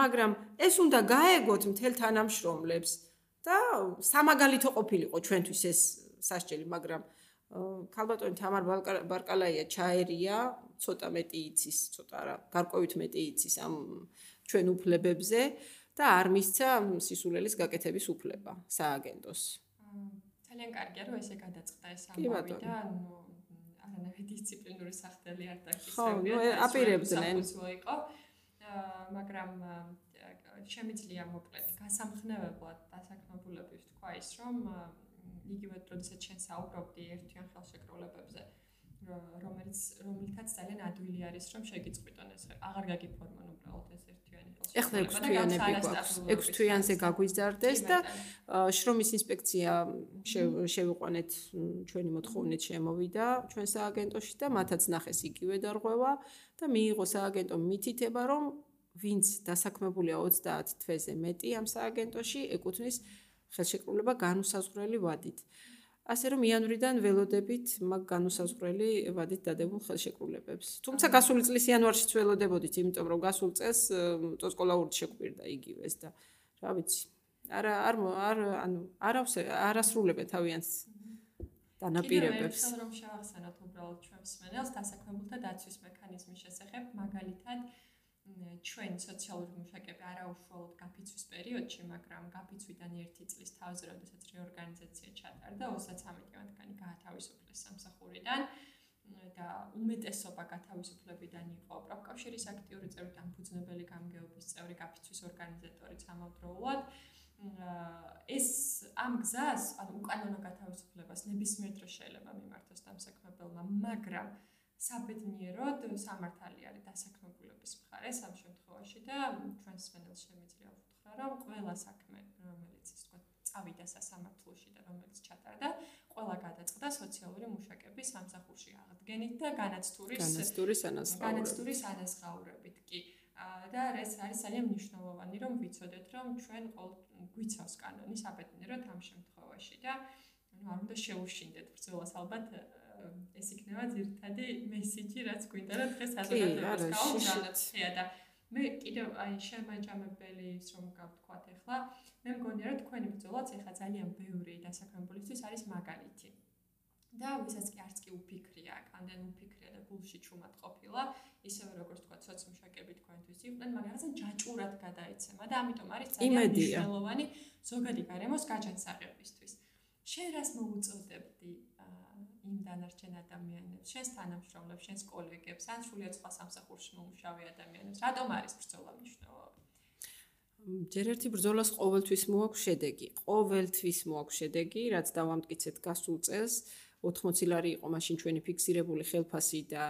მაგრამ 0.00 0.30
ეს 0.66 0.74
უნდა 0.84 1.00
გაეგოთ 1.14 1.62
მთელ 1.72 1.92
თანამშრომლებს 2.02 2.90
და 3.46 3.56
სამაგალითო 4.12 4.70
ყოფილიყო 4.76 5.16
ჩვენთვის 5.26 5.62
ეს 5.72 5.80
სასჯელი 6.28 6.66
მაგრამ 6.74 7.02
ქალბატონი 7.96 8.36
თამარ 8.36 8.62
ბარკალაია 9.10 9.64
ჩაერია 9.74 10.36
ცოტა 10.84 11.08
მეტი 11.16 11.40
იცის 11.50 11.78
ცოტა 11.96 12.18
რა 12.28 12.34
გარკვევით 12.54 12.92
მეტი 13.00 13.20
იცის 13.32 13.56
ამ 13.64 13.74
ჩვენ 14.50 14.66
უფლებებზე 14.74 15.40
და 15.98 16.04
არ 16.20 16.26
მისცა 16.34 16.68
სისულელის 17.06 17.54
გაკეთების 17.60 18.06
უფლება 18.14 18.52
სააგენტოს. 18.76 19.42
ძალიან 20.46 20.70
კარგია 20.76 21.02
რომ 21.08 21.16
ესე 21.22 21.36
გადაწყდა 21.44 21.86
ეს 21.96 22.02
ამბავი 22.10 22.52
და 22.62 22.76
ნუ 22.90 23.18
არანაირი 23.84 24.22
დისციპლინური 24.32 24.92
სახდელი 25.02 25.44
არ 25.52 25.58
დაქის. 25.66 25.94
ხო, 25.94 26.06
ნუ 26.24 26.34
აპირებდნენ. 26.66 27.36
მაგრამ 29.16 29.50
შემიძლია 30.70 31.24
მოკლედ 31.34 31.70
გასამხნევებლად 31.80 32.82
დასაქმებულების 32.92 33.86
თქვა 33.90 34.10
ის 34.20 34.28
რომ 34.40 34.58
იგივე 35.54 35.76
როდესაც 35.90 36.26
შენ 36.28 36.38
საუბრობდი 36.46 37.06
ერთიან 37.16 37.46
ხელშეკრულებებზე 37.54 38.42
რომელიც 39.08 39.80
რომლითაც 40.04 40.48
ძალიან 40.58 40.80
ადვილი 40.88 41.20
არის 41.28 41.46
რომ 41.54 41.62
შეგიწყვიტონ 41.70 42.28
ეს 42.36 42.42
აღარ 42.68 42.84
გაგიფორმონ 42.92 43.48
უბრალოდ 43.54 43.88
ეს 43.96 44.04
ერთიანი 44.12 44.50
ხელშეკრულება. 44.56 44.80
ეხლა 44.80 44.98
6 45.06 45.22
თვიანები 45.24 45.70
გვაქვს. 45.80 46.14
6 46.30 46.50
თვიანზე 46.56 46.94
გაგვიზარდეს 47.04 47.80
და 47.90 47.98
შრომის 48.78 49.10
ინსპექცია 49.18 49.70
შევიყვანეთ 50.74 51.30
ჩვენი 51.90 52.10
მოთხოვნით 52.16 52.60
შემოვიდა 52.68 53.26
ჩვენ 53.50 53.66
სააგენტოში 53.74 54.34
და 54.40 54.46
მათაც 54.58 54.82
ნახეს 54.94 55.18
იგივე 55.30 55.56
დარღვევა 55.64 56.12
და 56.60 56.64
მიიღო 56.74 57.04
სააგენტო 57.14 57.56
მითითება 57.70 58.22
რომ 58.30 58.44
ვინც 59.00 59.26
დასაქმებულია 59.48 60.16
30 60.18 60.76
თვეზე 60.82 61.12
მეტი 61.24 61.48
ამ 61.58 61.66
სააგენტოში 61.74 62.40
ეკუთვნის 62.56 62.96
ხელშეკრულება 63.54 64.14
განუსაზღვრელი 64.26 64.98
ვადით. 65.04 65.38
ასე 66.10 66.26
რომ 66.34 66.40
იანვრიდან 66.48 66.98
ველოდებით 67.04 67.66
მაგ 67.86 68.02
განუსაზღვრელი 68.10 68.90
ვადით 69.14 69.42
დადებულ 69.46 69.80
ხელშეკრულებებს. 69.86 70.66
თუმცა 70.86 71.06
გასული 71.14 71.42
წლის 71.46 71.64
იანვარშიც 71.70 72.10
ველოდებოდით, 72.18 72.74
იმიტომ 72.82 73.06
რომ 73.12 73.20
გასულ 73.26 73.50
წელს 73.58 73.80
წოწყოლაური 74.42 74.92
შეგვირდა 75.00 75.44
იგივეს 75.54 75.94
და 76.02 76.08
რა 76.62 76.70
ვიცი. 76.76 77.02
არა 77.50 77.74
არ 77.88 77.96
არ 78.30 78.38
ანუ 78.64 78.80
არავს 78.98 79.34
არასრულებენ 79.70 80.26
თავიანს 80.34 80.70
დანაპირებებს. 81.80 82.60
კიდევ 82.60 82.80
რომ 82.82 82.90
შევახსენოთ 83.00 83.56
უბრალოდ 83.66 83.98
ჩვენს 84.06 84.30
მენელს 84.42 84.70
დასაქმებულთა 84.76 85.36
დაცვის 85.46 85.76
მექანიზმის 85.86 86.38
შესახებ, 86.44 86.82
მაგალითად 87.00 87.58
ჩვენ 88.70 88.98
სოციალური 89.02 89.52
მუშაკები 89.60 90.04
არაუშუალოდ 90.12 90.72
გაფიცვის 90.80 91.24
პერიოდში, 91.32 91.82
მაგრამ 91.92 92.24
გაფიცვიდან 92.36 92.96
ერთი 93.04 93.24
წლის 93.32 93.50
თავზე, 93.58 93.84
როდესაც 93.92 94.26
რეორგანიზაცია 94.34 95.08
ჩატარდა, 95.20 95.70
33 95.76 96.34
მათგანი 96.40 96.74
გაათავისუფლეს 96.82 97.62
სამსახურიდან 97.66 98.40
და 99.36 99.46
უმეტესობა 99.80 100.42
გათავისუფლებიდან 100.52 101.46
იყო 101.56 101.76
პროფკავშირის 101.86 102.44
აქტიური 102.52 102.88
წევრი 102.94 103.12
და 103.16 103.22
ფუძნებელი 103.36 103.84
გამგეობის 103.92 104.50
წევრი 104.52 104.74
გაფიცვის 104.82 105.20
ორგანიზატორი 105.30 105.96
სამავდროულად. 106.04 106.80
ეს 108.36 108.48
ამ 109.04 109.12
გზას, 109.24 109.64
ანუ 109.80 109.92
უკანონო 110.00 110.38
გათავისუფლებას 110.46 111.20
ნებისმიერ 111.30 111.72
დროს 111.80 111.92
შეიძლება 111.98 112.30
მიმართოს 112.40 112.80
დამსაქმებელმა, 112.86 113.62
მაგრამ 113.86 114.28
საბედნიეროდ 114.80 115.82
სამართალი 116.04 116.62
არის 116.70 116.84
დასაქმებულების 116.88 117.72
მხარეს 117.80 118.18
ამ 118.28 118.34
შემთხვევაში 118.42 119.00
და 119.08 119.16
ჩვენს 119.60 119.86
მენელს 119.94 120.22
შემიძლია 120.28 120.70
ვთქვა, 120.76 121.12
რომ 121.20 121.32
ყველა 121.44 121.74
საქმე, 121.84 122.20
რომელიც 122.46 122.92
თქვა, 123.00 123.18
წავიდა 123.50 123.86
სასამართლოში 123.92 124.70
და 124.76 124.80
რომელიც 124.88 125.16
ჩატარდა, 125.26 125.68
ყველა 126.14 126.36
გადაწყდა 126.46 126.88
სოციალური 127.00 127.46
მუშაკების 127.54 128.12
სამსახურში 128.14 128.70
აღდგენით 128.82 129.34
და 129.42 129.50
განაცდურის 129.60 130.24
განაცდურის 130.24 130.82
ანაზღაურებით. 130.90 131.28
განაცდურის 131.28 131.80
ანაზღაურებით, 131.92 132.76
კი. 132.88 133.00
და 133.74 133.82
ეს 134.00 134.12
არის 134.24 134.38
ძალიან 134.44 134.64
მნიშვნელოვანი, 134.70 135.36
რომ 135.44 135.52
ვიცოდეთ, 135.60 136.06
რომ 136.14 136.26
ჩვენ 136.44 136.64
ყოველ 136.76 136.92
გვიცავს 137.34 137.74
კანონი 137.82 138.16
საბედნიეროდ 138.24 138.82
ამ 138.92 139.00
შემთხვევაში 139.08 139.76
და 139.84 139.92
ანუ 140.52 140.64
არ 140.72 140.78
უნდა 140.84 140.96
შეუშინდეთ 141.04 141.66
ბრძოლას 141.76 142.12
ალბათ 142.20 142.46
ეს 143.40 143.48
იქნება 143.56 143.84
ძირითადი 143.94 144.46
მესიჯი, 144.72 145.20
რაც 145.28 145.46
გვინდა 145.52 145.74
რა 145.80 145.86
დღეს 145.94 146.10
საზოგადოებას 146.18 146.84
გავუგზავნოთ 146.96 147.64
და 147.96 148.04
მე 148.54 148.64
კიდევ 148.82 149.08
აი 149.24 149.34
შემაჯამებელი 149.48 150.46
ის 150.58 150.68
რომ 150.76 150.86
გავთქვათ 150.98 151.44
ახლა, 151.54 151.78
მე 152.24 152.30
მგონია 152.38 152.66
რომ 152.70 152.78
თქვენი 152.84 153.08
ბრძოლაც 153.14 153.48
ახლა 153.56 153.72
ძალიან 153.80 154.08
ბევრი 154.20 154.54
დასაქმებულისთვის 154.66 155.44
არის 155.48 155.62
მაგალითი. 155.74 156.30
და 157.18 157.30
ვისაც 157.42 157.70
კი 157.74 157.78
არც 157.84 157.98
კი 158.04 158.10
უფიქრია, 158.16 158.74
კანდენ 158.90 159.22
უფიქრია 159.30 159.70
და 159.74 159.80
გულში 159.88 160.18
ჩუმად 160.26 160.52
ყოფილა, 160.62 161.02
ისევე 161.48 161.72
როგორც 161.82 162.00
თქვა 162.06 162.18
სოციმშაკები 162.26 162.92
თქვენთვის 163.00 163.40
იყვნენ, 163.50 163.70
მაგრამ 163.74 163.88
რაღაცა 163.90 164.08
ჯაჭურად 164.20 164.72
გადაიცემა 164.84 165.44
და 165.50 165.56
ამიტომ 165.62 165.90
არის 165.96 166.08
ძალიან 166.14 166.54
მნიშვნელოვანი 166.54 167.24
ზოგადი 167.70 168.02
გარემოს 168.10 168.44
გაჩენსაღებისთვის. 168.52 169.52
შენ 170.12 170.28
რას 170.36 170.50
მოუწოდებდი 170.58 171.52
იმ 172.50 172.58
დანარჩენ 172.66 173.14
ადამიანებს, 173.22 173.92
შენს 173.94 174.10
თანამშრომლებს, 174.18 174.86
შენს 174.88 175.02
კოლეგებს, 175.12 175.64
ან 175.74 175.80
სრულიად 175.86 176.14
სხვა 176.18 176.30
სამსახურში 176.38 176.90
მომუშავე 176.98 177.42
ადამიანებს, 177.54 178.02
რატომ 178.06 178.36
არის 178.38 178.52
ბრძოლა 178.60 178.90
მნიშვნელოვანი? 178.98 179.60
ჯერ 180.92 181.06
ერთი 181.14 181.28
ბრძოლას 181.34 181.70
ყოველთვის 181.80 182.22
მოაქვს 182.32 182.62
შედეგი. 182.66 183.08
ყოველთვის 183.24 183.98
მოაქვს 184.10 184.38
შედეგი, 184.40 184.82
რაც 184.94 185.06
დავამტკიცეთ 185.18 185.76
გასულ 185.86 186.16
წელს. 186.26 186.54
80 187.00 187.48
ლარი 187.48 187.70
იყო 187.80 187.88
მაშინ 187.96 188.16
ჩვენი 188.20 188.40
ფიქსირებული 188.44 189.04
ხელფასი 189.08 189.60
და 189.72 189.84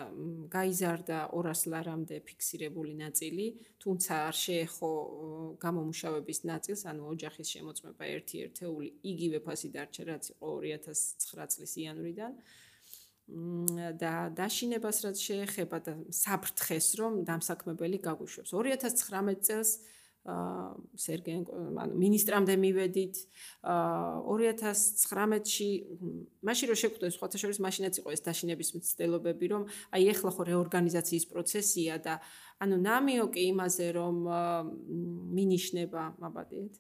გაიზარდა 0.55 1.19
200 1.35 1.73
ლარამდე 1.73 2.17
ფიქსირებული 2.23 2.95
ნაწილი, 3.03 3.47
თუმცა 3.83 4.13
არ 4.31 4.37
შეეხო 4.45 4.91
გამომუშავების 5.65 6.41
ნაწილს, 6.51 6.83
ანუ 6.87 7.03
ოჯახის 7.15 7.49
შემოწმება 7.55 8.05
ერთი 8.15 8.37
ერთეული 8.47 8.89
იგივე 9.13 9.39
ფასი 9.43 9.69
დარჩა, 9.75 10.03
რაც 10.11 10.25
იყო 10.35 10.49
2009 10.63 11.51
წლის 11.55 11.73
იანვრიდან. 11.83 12.33
და 13.31 14.35
დაშინებას 14.35 15.07
რაც 15.07 15.19
შეეხება 15.23 15.79
და 15.87 15.93
საფრთხეს 16.11 16.87
რომ 16.99 17.13
დამსაქმებელი 17.29 17.99
გაგუშვებს 18.03 18.51
2019 18.51 19.47
წელს 19.47 19.71
სერგენ 20.27 21.47
ანუ 21.81 21.97
ministrამდე 21.97 22.53
მივედით 22.61 23.17
2019-ში 23.65 25.69
მაშინ 26.45 26.67
რო 26.69 26.77
შეგვხვდეს 26.77 27.17
სხვათა 27.17 27.41
შორის 27.41 27.57
მაშინაც 27.65 27.95
იყო 28.05 28.13
ეს 28.13 28.21
დაშინების 28.29 28.77
მცდელობები 28.77 29.47
რომ 29.49 29.65
აი 29.97 30.13
ეხლა 30.13 30.31
ხო 30.37 30.43
რეორგანიზაციის 30.53 31.25
პროცესია 31.33 31.97
და 32.05 32.21
ანუ 32.61 32.77
ნამიოკი 32.85 33.41
იმაზე 33.49 33.87
რომ 33.97 34.17
მინიშნება 35.41 36.03
მაბადეთ 36.21 36.73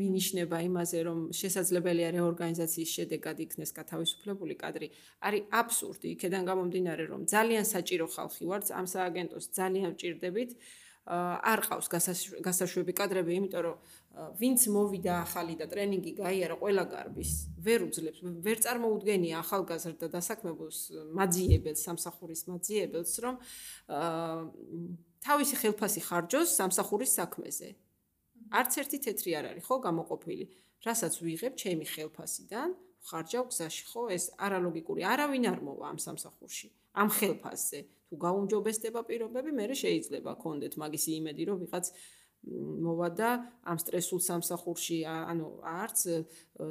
მინიშნება 0.00 0.56
იმაზე 0.68 0.98
რომ 1.04 1.18
შესაძლებელია 1.36 2.08
რეორგანიზაციის 2.16 2.90
შედეგად 2.96 3.36
იქნეს 3.44 3.70
გათავისუფლებული 3.76 4.54
კადრი. 4.62 4.88
არის 5.20 5.42
აბსურდი 5.60 6.08
იქედან 6.16 6.42
გამომდინარე 6.48 7.04
რომ 7.12 7.20
ძალიან 7.34 7.64
საჭირო 7.68 8.06
ხალხი 8.16 8.44
ვართ 8.48 8.72
ამ 8.80 8.86
სააგენტოს 8.94 9.44
ძალიან 9.58 9.90
ვჭირდებით 9.96 10.50
არ 11.08 11.60
ყავს 11.64 11.88
გასაშვები 12.44 12.92
კადრები, 12.92 13.32
იმიტომ 13.40 13.62
რომ 13.64 13.76
ვინც 14.36 14.60
მოვიდა 14.68 15.12
ახალი 15.24 15.54
და 15.56 15.66
ტრენინგი 15.70 16.12
გაიარა 16.20 16.56
ყველა 16.60 16.84
გარბის, 16.92 17.32
ვერ 17.64 17.86
უძლებს, 17.88 18.20
ვერ 18.44 18.58
წარმოუდგენია 18.64 19.40
ახალგაზრდა 19.40 20.06
დასაქმებულს 20.12 20.78
მაძიებელს, 21.16 21.80
სამსახურის 21.88 22.42
მაძიებელს, 22.52 23.12
რომ 23.24 23.34
თავისი 25.24 25.54
ხელფასი 25.64 26.00
ხარჯოს 26.08 26.48
სამსახურის 26.60 27.12
საქმეზე. 27.16 27.68
არც 28.52 28.72
ერთი 28.80 28.98
თეთრი 29.08 29.30
არ 29.38 29.44
არის, 29.52 29.64
ხო, 29.64 29.76
გამოყოფილი. 29.88 30.44
რასაც 30.84 31.14
ვიღებ 31.24 31.54
ჩემი 31.58 31.84
ხელფასიდან, 31.88 32.68
ხარჯავ 33.08 33.44
გზაში, 33.48 33.82
ხო, 33.90 34.02
ეს 34.12 34.24
არალოგიკური, 34.36 35.02
არავინ 35.08 35.44
არ 35.52 35.60
მოვა 35.64 35.84
ამ 35.88 35.98
სამსახურში, 35.98 36.68
ამ 36.94 37.08
ხელფასზე. 37.16 37.80
თუ 38.08 38.14
გაუნჯობესდება 38.24 39.00
პირობები, 39.08 39.50
მე 39.52 39.64
შეიძლება 39.76 40.30
გქონდეთ 40.40 40.74
მაგის 40.80 41.04
იმედი, 41.18 41.42
რომ 41.48 41.56
ვიღაც 41.64 41.86
მოვა 42.48 43.08
და 43.18 43.30
ამ 43.66 43.78
სტრესულ 43.82 44.20
სამსახურში, 44.24 44.98
ანუ 45.04 45.46
არც 45.68 45.98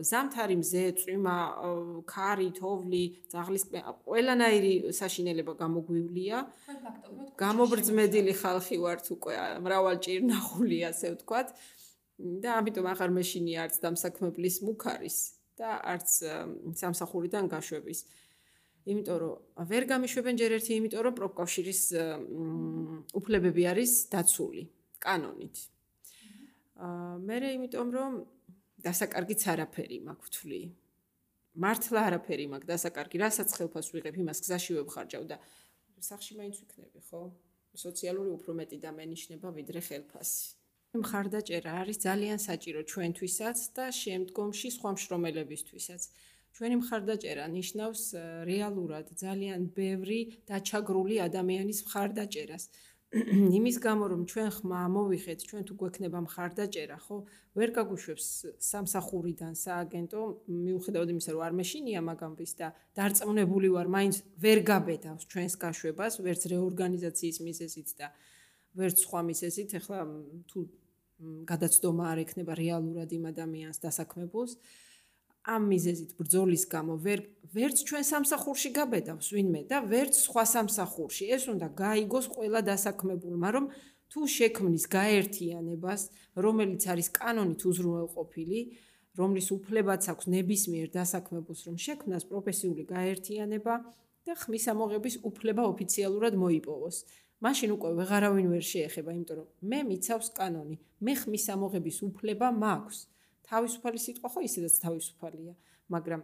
ზამთარი 0.10 0.56
მზე, 0.64 0.84
წვიმა, 1.02 1.38
ქარი, 2.08 2.50
თოვლი, 2.56 3.06
ძაღლის 3.30 3.64
ყველანაირი 4.08 4.74
საშინელება 4.96 5.54
გამოგვივლია. 5.62 6.38
გამობრძმედილი 7.44 8.34
ხალხი 8.42 8.78
ვართ 8.80 9.06
უკვე, 9.16 9.36
მრავალჭირნახული 9.68 10.78
ასე 10.90 11.08
ვთქვათ. 11.14 11.48
და 12.18 12.58
ამიტომ 12.60 12.86
აღარ 12.90 13.12
მეშინია 13.14 13.66
არც 13.68 13.76
დამსაქმებლის 13.84 14.56
მუქარის 14.66 15.18
და 15.60 15.70
არც 15.94 16.10
სამსახურიდან 16.82 17.46
გაშვების. 17.54 18.00
იმიტომ 18.88 19.18
რომ 19.22 19.68
ვერ 19.72 19.84
გამიშვებენ 19.92 20.36
ჯერ 20.42 20.52
ერთი 20.58 20.72
იმიტომ 20.80 21.02
რომ 21.08 21.14
პროფკავშირის 21.20 21.82
უფლებები 23.20 23.64
არის 23.72 23.92
დაცული 24.14 24.64
კანონით. 25.04 25.56
აა 26.88 27.14
მე 27.28 27.38
იმიტომ 27.58 27.88
რომ 27.98 28.12
დასაკარგიც 28.88 29.42
არაფერი 29.54 29.98
მაქვს 30.08 30.28
ვთვლი. 30.30 30.62
მართლა 31.58 32.02
არაფერი 32.08 32.46
მაქვს 32.54 32.70
დასაკარგი, 32.70 33.18
რასაც 33.26 33.50
ხელფას 33.58 33.88
ვიღებ, 33.94 34.16
იმას 34.22 34.40
გზაში 34.46 34.72
ვებხარჯავ 34.78 35.24
და 35.32 35.38
სახში 36.10 36.34
მაინც 36.38 36.56
ვიქნები, 36.62 37.00
ხო? 37.10 37.22
სოციალური 37.74 38.30
უფრო 38.38 38.52
მეტი 38.62 38.78
და 38.86 38.92
მენიშნება 38.94 39.50
ვიდრე 39.58 39.82
ხელფასი. 39.88 40.46
მხარდაჭერა 41.02 41.72
არის 41.82 41.98
ძალიან 42.08 42.40
საჭირო 42.42 42.82
ჩვენთვისაც 42.92 43.58
და 43.78 43.86
შემდგომში 44.02 44.70
სხვა 44.78 44.90
მშრომელებისთვისაც. 44.96 46.02
ჩვენი 46.58 46.76
მხარდაჭერა 46.82 47.46
ნიშნავს 47.54 48.02
რეალურად 48.50 49.14
ძალიან 49.22 49.70
ბევრი 49.78 50.42
დაჩაგრული 50.50 51.22
ადამიანის 51.22 51.80
მხარდაჭერას. 51.86 52.64
იმის 53.58 53.78
გამო 53.80 54.06
რომ 54.12 54.22
ჩვენ 54.28 54.50
ხმა 54.58 54.82
მოვიხეთ, 54.92 55.40
ჩვენ 55.48 55.64
თუ 55.70 55.74
გვექნება 55.80 56.20
მხარდაჭერა, 56.28 56.98
ხო, 57.06 57.18
ვერ 57.56 57.70
გაგუშვებს 57.78 58.26
სამსახურიდან 58.58 59.54
სააგენტო, 59.54 60.22
მიუხედავად 60.66 61.10
იმისა, 61.14 61.30
რომ 61.38 61.42
არ 61.48 61.54
მეშინია 61.62 62.02
მაგამბის 62.10 62.52
და 62.60 62.68
დარწმუნებული 62.98 63.70
ვარ, 63.78 63.88
მაინც 63.96 64.16
ვერ 64.44 64.60
გაბედავს 64.68 65.24
ჩვენს 65.32 65.56
გაშვებას, 65.62 66.14
ვერც 66.26 66.42
რეორგანიზაციის 66.52 67.38
მიზეზით 67.48 67.90
და 68.02 68.08
ვერც 68.76 68.98
სხვა 69.06 69.22
მიზეზით, 69.30 69.70
ეხლა 69.80 69.98
თუ 70.50 70.60
გადაცდომა 71.48 72.04
არ 72.12 72.18
ექნება 72.26 72.54
რეალურად 72.60 73.10
იმ 73.14 73.24
ადამიანს 73.32 73.78
დასაქმებულს, 73.88 74.60
ამ 75.56 75.68
მიზეზით 75.72 76.12
ბრძოლის 76.20 76.64
გამო 76.74 76.94
ვერ 77.06 77.20
ვერც 77.56 77.78
ჩვენ 77.88 78.04
სამსახურში 78.12 78.70
გაბედავს 78.78 79.28
ვინმე 79.36 79.62
და 79.72 79.78
ვერც 79.92 80.16
სხვა 80.28 80.44
სამსახურში 80.54 81.30
ეს 81.36 81.44
უნდა 81.54 81.68
გაიგოს 81.84 82.26
ყველა 82.36 82.62
დასაქმებულმა 82.72 83.50
რომ 83.56 83.66
თუ 84.12 84.20
შექმნის 84.38 84.86
გაერთიანებას 84.98 86.02
რომელიც 86.46 86.84
არის 86.92 87.08
კანონით 87.20 87.62
უზრუნველყოფილი 87.70 88.60
რომლის 89.18 89.48
უფლებაც 89.56 90.04
აქვს 90.14 90.26
ნებისმიერ 90.36 90.88
დასაქმებულს 90.94 91.62
რომ 91.68 91.78
შექმნას 91.86 92.24
პროფესიული 92.30 92.84
გაერთიანება 92.92 93.76
და 94.28 94.36
ხმის 94.36 94.66
ამოღების 94.74 95.16
უფლება 95.30 95.64
ოფიციალურად 95.72 96.34
მოიპოვოს. 96.44 96.98
მაშინ 97.46 97.70
უკვე 97.78 97.90
ვეღარავინ 98.00 98.48
ვერ 98.54 98.64
შეეხება, 98.72 99.10
იმიტომ 99.18 99.38
რომ 99.40 99.48
მე 99.72 99.80
მიცავს 99.90 100.28
კანონი, 100.38 100.76
მე 101.06 101.14
ხმის 101.22 101.46
ამოღების 101.56 101.98
უფლება 102.10 102.48
მაქვს. 102.64 102.98
თავისუფალი 103.52 104.00
სიტყვა 104.04 104.30
ხო 104.34 104.42
ისედაც 104.48 104.76
თავისუფალია, 104.84 105.54
მაგრამ 105.94 106.22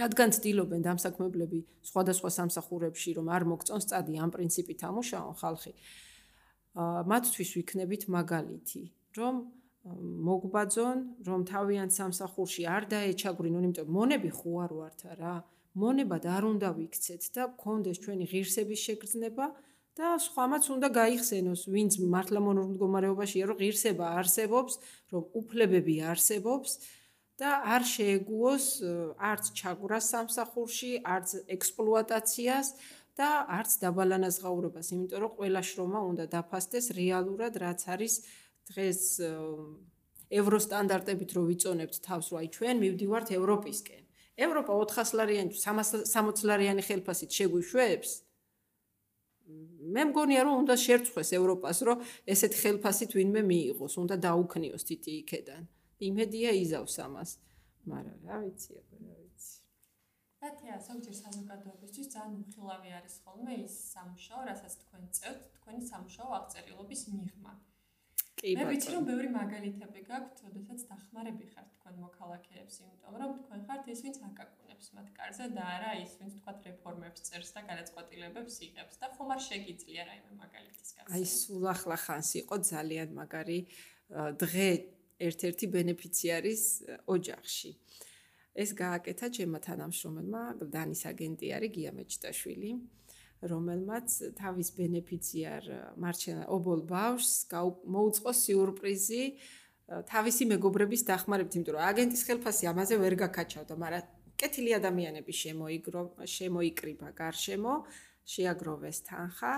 რადგან 0.00 0.34
ცდილობენ 0.36 0.82
დამსაქმებლები 0.84 1.60
სხვადასხვა 1.88 2.30
სამსახურებში 2.36 3.10
რომ 3.16 3.30
არ 3.32 3.46
მოგწონს 3.52 3.86
წადი 3.90 4.18
ამ 4.20 4.30
პრინციპით 4.34 4.80
ამუშაონ 4.90 5.34
ხალხი, 5.40 5.72
მათთვის 7.12 7.50
ვიქნებით 7.56 8.02
მაგალითი, 8.16 8.82
რომ 9.16 9.34
მოგბაძონ, 10.28 10.98
რომ 11.24 11.40
თავიანთ 11.48 11.92
სამსახურში 11.96 12.62
არ 12.68 12.84
დაეჩაგვრინონ, 12.92 13.64
იმიტომ 13.70 13.88
მონები 13.96 14.30
ხო 14.36 14.52
არ 14.64 14.72
ვართ 14.76 15.00
რა. 15.20 15.36
მონებად 15.80 16.24
არ 16.26 16.44
უნდა 16.50 16.68
ვიქცეთ 16.76 17.22
და 17.34 17.42
გქონდეს 17.54 17.98
ჩვენი 18.04 18.24
ღირსების 18.30 18.80
შეგრძნება 18.86 19.46
და 20.00 20.16
სხვამაც 20.16 20.64
უნდა 20.72 20.88
გაიხსენოს, 20.96 21.62
ვინც 21.68 22.00
მართლა 22.00 22.40
მონურ 22.40 22.66
მდგომარეობაშია, 22.72 23.44
რომ 23.50 23.56
ღირსება 23.60 24.06
არსებობს, 24.16 24.72
რომ 25.12 25.22
უფლებები 25.40 25.96
არსებობს 26.12 26.70
და 27.40 27.50
არ 27.74 27.82
შეეგუოს 27.84 28.64
არც 29.30 29.44
ჩაგვრას 29.60 30.04
სამსახურში, 30.12 30.92
არც 31.04 31.28
ექსპლუატაციას 31.56 32.68
და 33.12 33.28
არც 33.60 33.70
დაბალანაზღაურებას, 33.84 34.86
იმიტომ 34.96 35.20
რომ 35.24 35.32
ყველა 35.36 35.62
შრომა 35.68 36.00
უნდა 36.12 36.24
დაფასდეს 36.32 36.86
რეალურად, 36.96 37.52
რაც 37.60 37.80
არის 37.92 38.14
დღეს 38.72 39.00
ევროსტანდარტებით 40.30 41.30
რო 41.36 41.42
ვიწონებთ 41.50 41.96
თავს, 42.06 42.26
რომ 42.32 42.38
აი 42.40 42.48
ჩვენ 42.56 42.76
მივდივართ 42.80 43.28
ევროპისკენ. 43.36 44.02
ევროპა 44.40 44.72
400 44.80 45.12
ლარიანი 45.18 45.50
360 45.52 46.44
ლარიანი 46.48 46.82
ხელფასით 46.88 47.30
შეგვიშვებს. 47.36 48.29
მე 49.94 50.02
მგონია 50.10 50.40
რომ 50.46 50.54
უნდა 50.62 50.74
შერწყვეს 50.84 51.30
ევროპას, 51.38 51.78
რომ 51.88 52.02
ესეთ 52.34 52.52
ხელფასით 52.60 53.10
ვინმე 53.18 53.42
მიიღოს, 53.50 53.94
უნდა 54.02 54.16
დაუქნიოს 54.26 54.82
თითი 54.88 55.10
იქედან. 55.22 55.62
იმედია 56.10 56.50
იზავს 56.64 56.96
ამას. 57.06 57.30
მაგრამ 57.90 58.18
რა 58.28 58.36
ვიცი, 58.44 58.70
რა 58.76 58.84
ვიცი. 59.18 59.20
ათია 60.40 60.76
ზოგჯერ 60.84 61.16
საზოგადოებისთვის 61.16 62.06
ძალიან 62.14 62.36
მხილავი 62.44 62.90
არის 62.98 63.14
ხოლმე 63.24 63.54
ის 63.64 63.74
სამუშაო, 63.94 64.40
რასაც 64.48 64.72
თქვენ 64.82 65.02
წევთ, 65.16 65.42
თქვენი 65.56 65.82
სამუშაო 65.90 66.28
აღწერილობის 66.38 67.02
მიღმა. 67.12 67.52
კი 68.40 68.54
ბატონო. 68.56 68.60
მე 68.60 68.64
ვიცი 68.70 68.88
რომ 68.94 69.04
ბევრი 69.10 69.28
მაგალითები 69.36 70.00
გაქვთ, 70.10 70.36
ოდესაც 70.48 70.80
დახმარები 70.92 71.44
ხართ 71.52 71.68
თქვენ 71.76 71.94
მოქალაქეებს, 72.04 72.74
იმიტომ 72.84 73.14
რომ 73.20 73.30
თქვენ 73.44 73.60
ხართ 73.68 73.84
ის, 73.92 74.00
ვინც 74.04 74.16
აკაკუნებს 74.80 74.94
მათ 74.96 75.08
კარზე 75.16 75.46
და 75.52 75.64
არა 75.76 75.92
ის, 76.00 76.12
ვინც 76.20 76.32
თქვათ 76.40 76.58
რეფორმებს 76.64 77.20
წერს 77.20 77.50
და 77.52 77.60
გადაწყვეტილებებს 77.68 78.54
იღებს 78.64 78.96
და 79.00 79.06
ხომ 79.12 79.30
არ 79.34 79.40
შეგიძლია 79.44 80.02
რაიმე 80.08 80.32
მაგალითის 80.40 80.90
გასაგები. 80.96 81.12
აი 81.20 81.24
სულ 81.28 81.64
ახლა 81.74 81.96
ხანს 82.00 82.30
იყო 82.40 82.54
ძალიან 82.70 83.08
მაგარი 83.20 83.58
დღე 84.40 84.68
ერთ-ერთი 85.20 85.66
ბენეფიციარის 85.74 86.62
ოჯახში. 87.14 87.70
ეს 88.56 88.70
გააკეთა 88.72 89.26
ჩემმა 89.36 89.58
თანამშრომელმა, 89.68 90.42
დანის 90.64 91.02
აგენტი 91.12 91.46
არის 91.56 91.70
გია 91.76 91.90
მეჩტაშვილი. 91.92 92.72
რომელმაც 93.40 94.08
თავის 94.36 94.68
ბენეფიციარ 94.76 95.64
მარჩენა 95.96 96.44
ობოლ 96.56 96.80
ბავშვს 96.84 97.48
მოუწყო 97.88 98.30
სიურპრიზი 98.36 99.24
თავისი 100.12 100.44
მეგობრების 100.52 101.02
დახმარებით, 101.08 101.52
იმიტომ 101.56 101.74
რომ 101.74 101.84
აგენტის 101.88 102.22
ხელფასი 102.28 102.64
ამაზე 102.68 102.94
ვერ 103.00 103.14
გაკაჩავდა, 103.24 103.74
მაგრამ 103.80 104.19
კეთილი 104.40 104.72
ადამიანები 104.80 105.32
შემოიგრო, 105.36 106.02
შემოიკრიბა 106.24 107.12
გარშემო, 107.20 107.74
შეაგროვეს 108.32 108.98
თანხა 109.08 109.54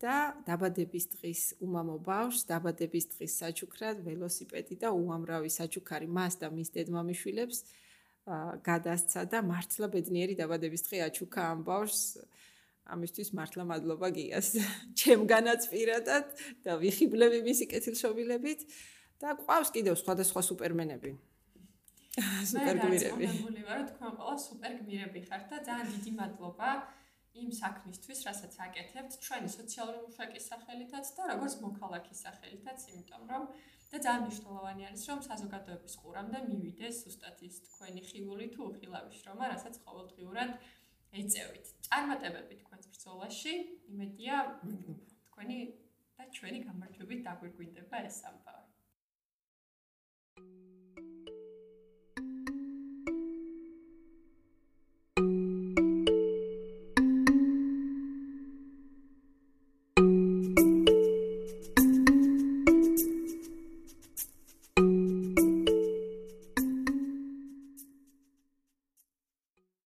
და 0.00 0.16
დაბადების 0.48 1.04
დღის 1.14 1.42
უმამო 1.64 1.96
ბავშვს 2.08 2.46
დაბადების 2.50 3.06
დღის 3.14 3.32
საჩუქრად 3.40 4.00
ველოსიპედი 4.06 4.80
და 4.82 4.88
უამრავი 4.96 5.50
საჩუქარი 5.52 6.08
მას 6.18 6.40
და 6.42 6.50
მის 6.56 6.68
დედმამიშვილებს 6.76 7.58
გადასცა 8.68 9.20
და 9.32 9.38
მართლა 9.44 9.86
ბედნიერი 9.94 10.34
დაბადების 10.40 10.82
დღე 10.88 10.98
აჩუქა 11.08 11.42
ამ 11.52 11.60
ბავშვს 11.68 12.02
ამისთვის 12.84 13.28
მართლა 13.36 13.64
მადლობა 13.68 14.08
გიას. 14.16 14.48
ჩემგანაც 15.00 15.68
პირადად 15.72 16.26
და 16.64 16.76
ვიხიბლები 16.80 17.40
მისი 17.48 17.64
კეთილშობილებით 17.72 18.60
და 19.20 19.36
ყავს 19.44 19.72
კიდევ 19.76 19.96
სხვადასხვა 20.00 20.40
სუპერმენები 20.50 21.12
სუპერგმირები 22.14 23.28
მე 23.54 23.62
ვარ 23.68 23.80
თქვენ 23.90 24.12
ყველა 24.18 24.36
სუპერგმირები 24.46 25.20
ხართ 25.28 25.46
და 25.52 25.58
ძალიან 25.68 25.88
დიდი 25.94 26.12
მადლობა 26.18 26.70
იმ 27.42 27.48
საქმისთვის 27.58 28.20
რასაც 28.28 28.58
აკეთებთ 28.66 29.16
ჩვენი 29.26 29.48
სოციალური 29.58 29.98
მუშაკის 30.06 30.44
სახელითაც 30.52 31.06
და 31.16 31.22
როგორც 31.32 31.54
მოქალაქის 31.66 32.18
სახელითაც 32.26 32.86
იმიტომ 32.92 33.24
რომ 33.32 33.48
და 33.90 33.98
ძალიან 34.04 34.22
მნიშვნელოვანი 34.26 34.86
არის 34.90 35.02
რომ 35.10 35.20
საზოგადოების 35.28 35.94
ყურამდე 36.02 36.38
მივიდეს 36.50 36.96
ზუსტად 37.04 37.42
ის 37.48 37.56
თქვენი 37.66 38.00
ხილული 38.08 38.46
თუ 38.54 38.60
უხილავი 38.70 39.12
შრომა 39.18 39.44
რასაც 39.54 39.74
ყოველდღიურად 39.86 40.50
ეწევით. 41.20 41.66
წარმატებები 41.86 42.54
თქვენს 42.62 42.86
ბრძოლაში. 42.94 43.54
იმედია 43.94 44.36
თქვენი 45.30 45.58
და 46.18 46.24
ჩვენი 46.38 46.58
გამარჯვებით 46.68 47.20
დაგვირგვინდება 47.26 47.96
ეს 48.10 48.18
ამბავი. 48.30 48.70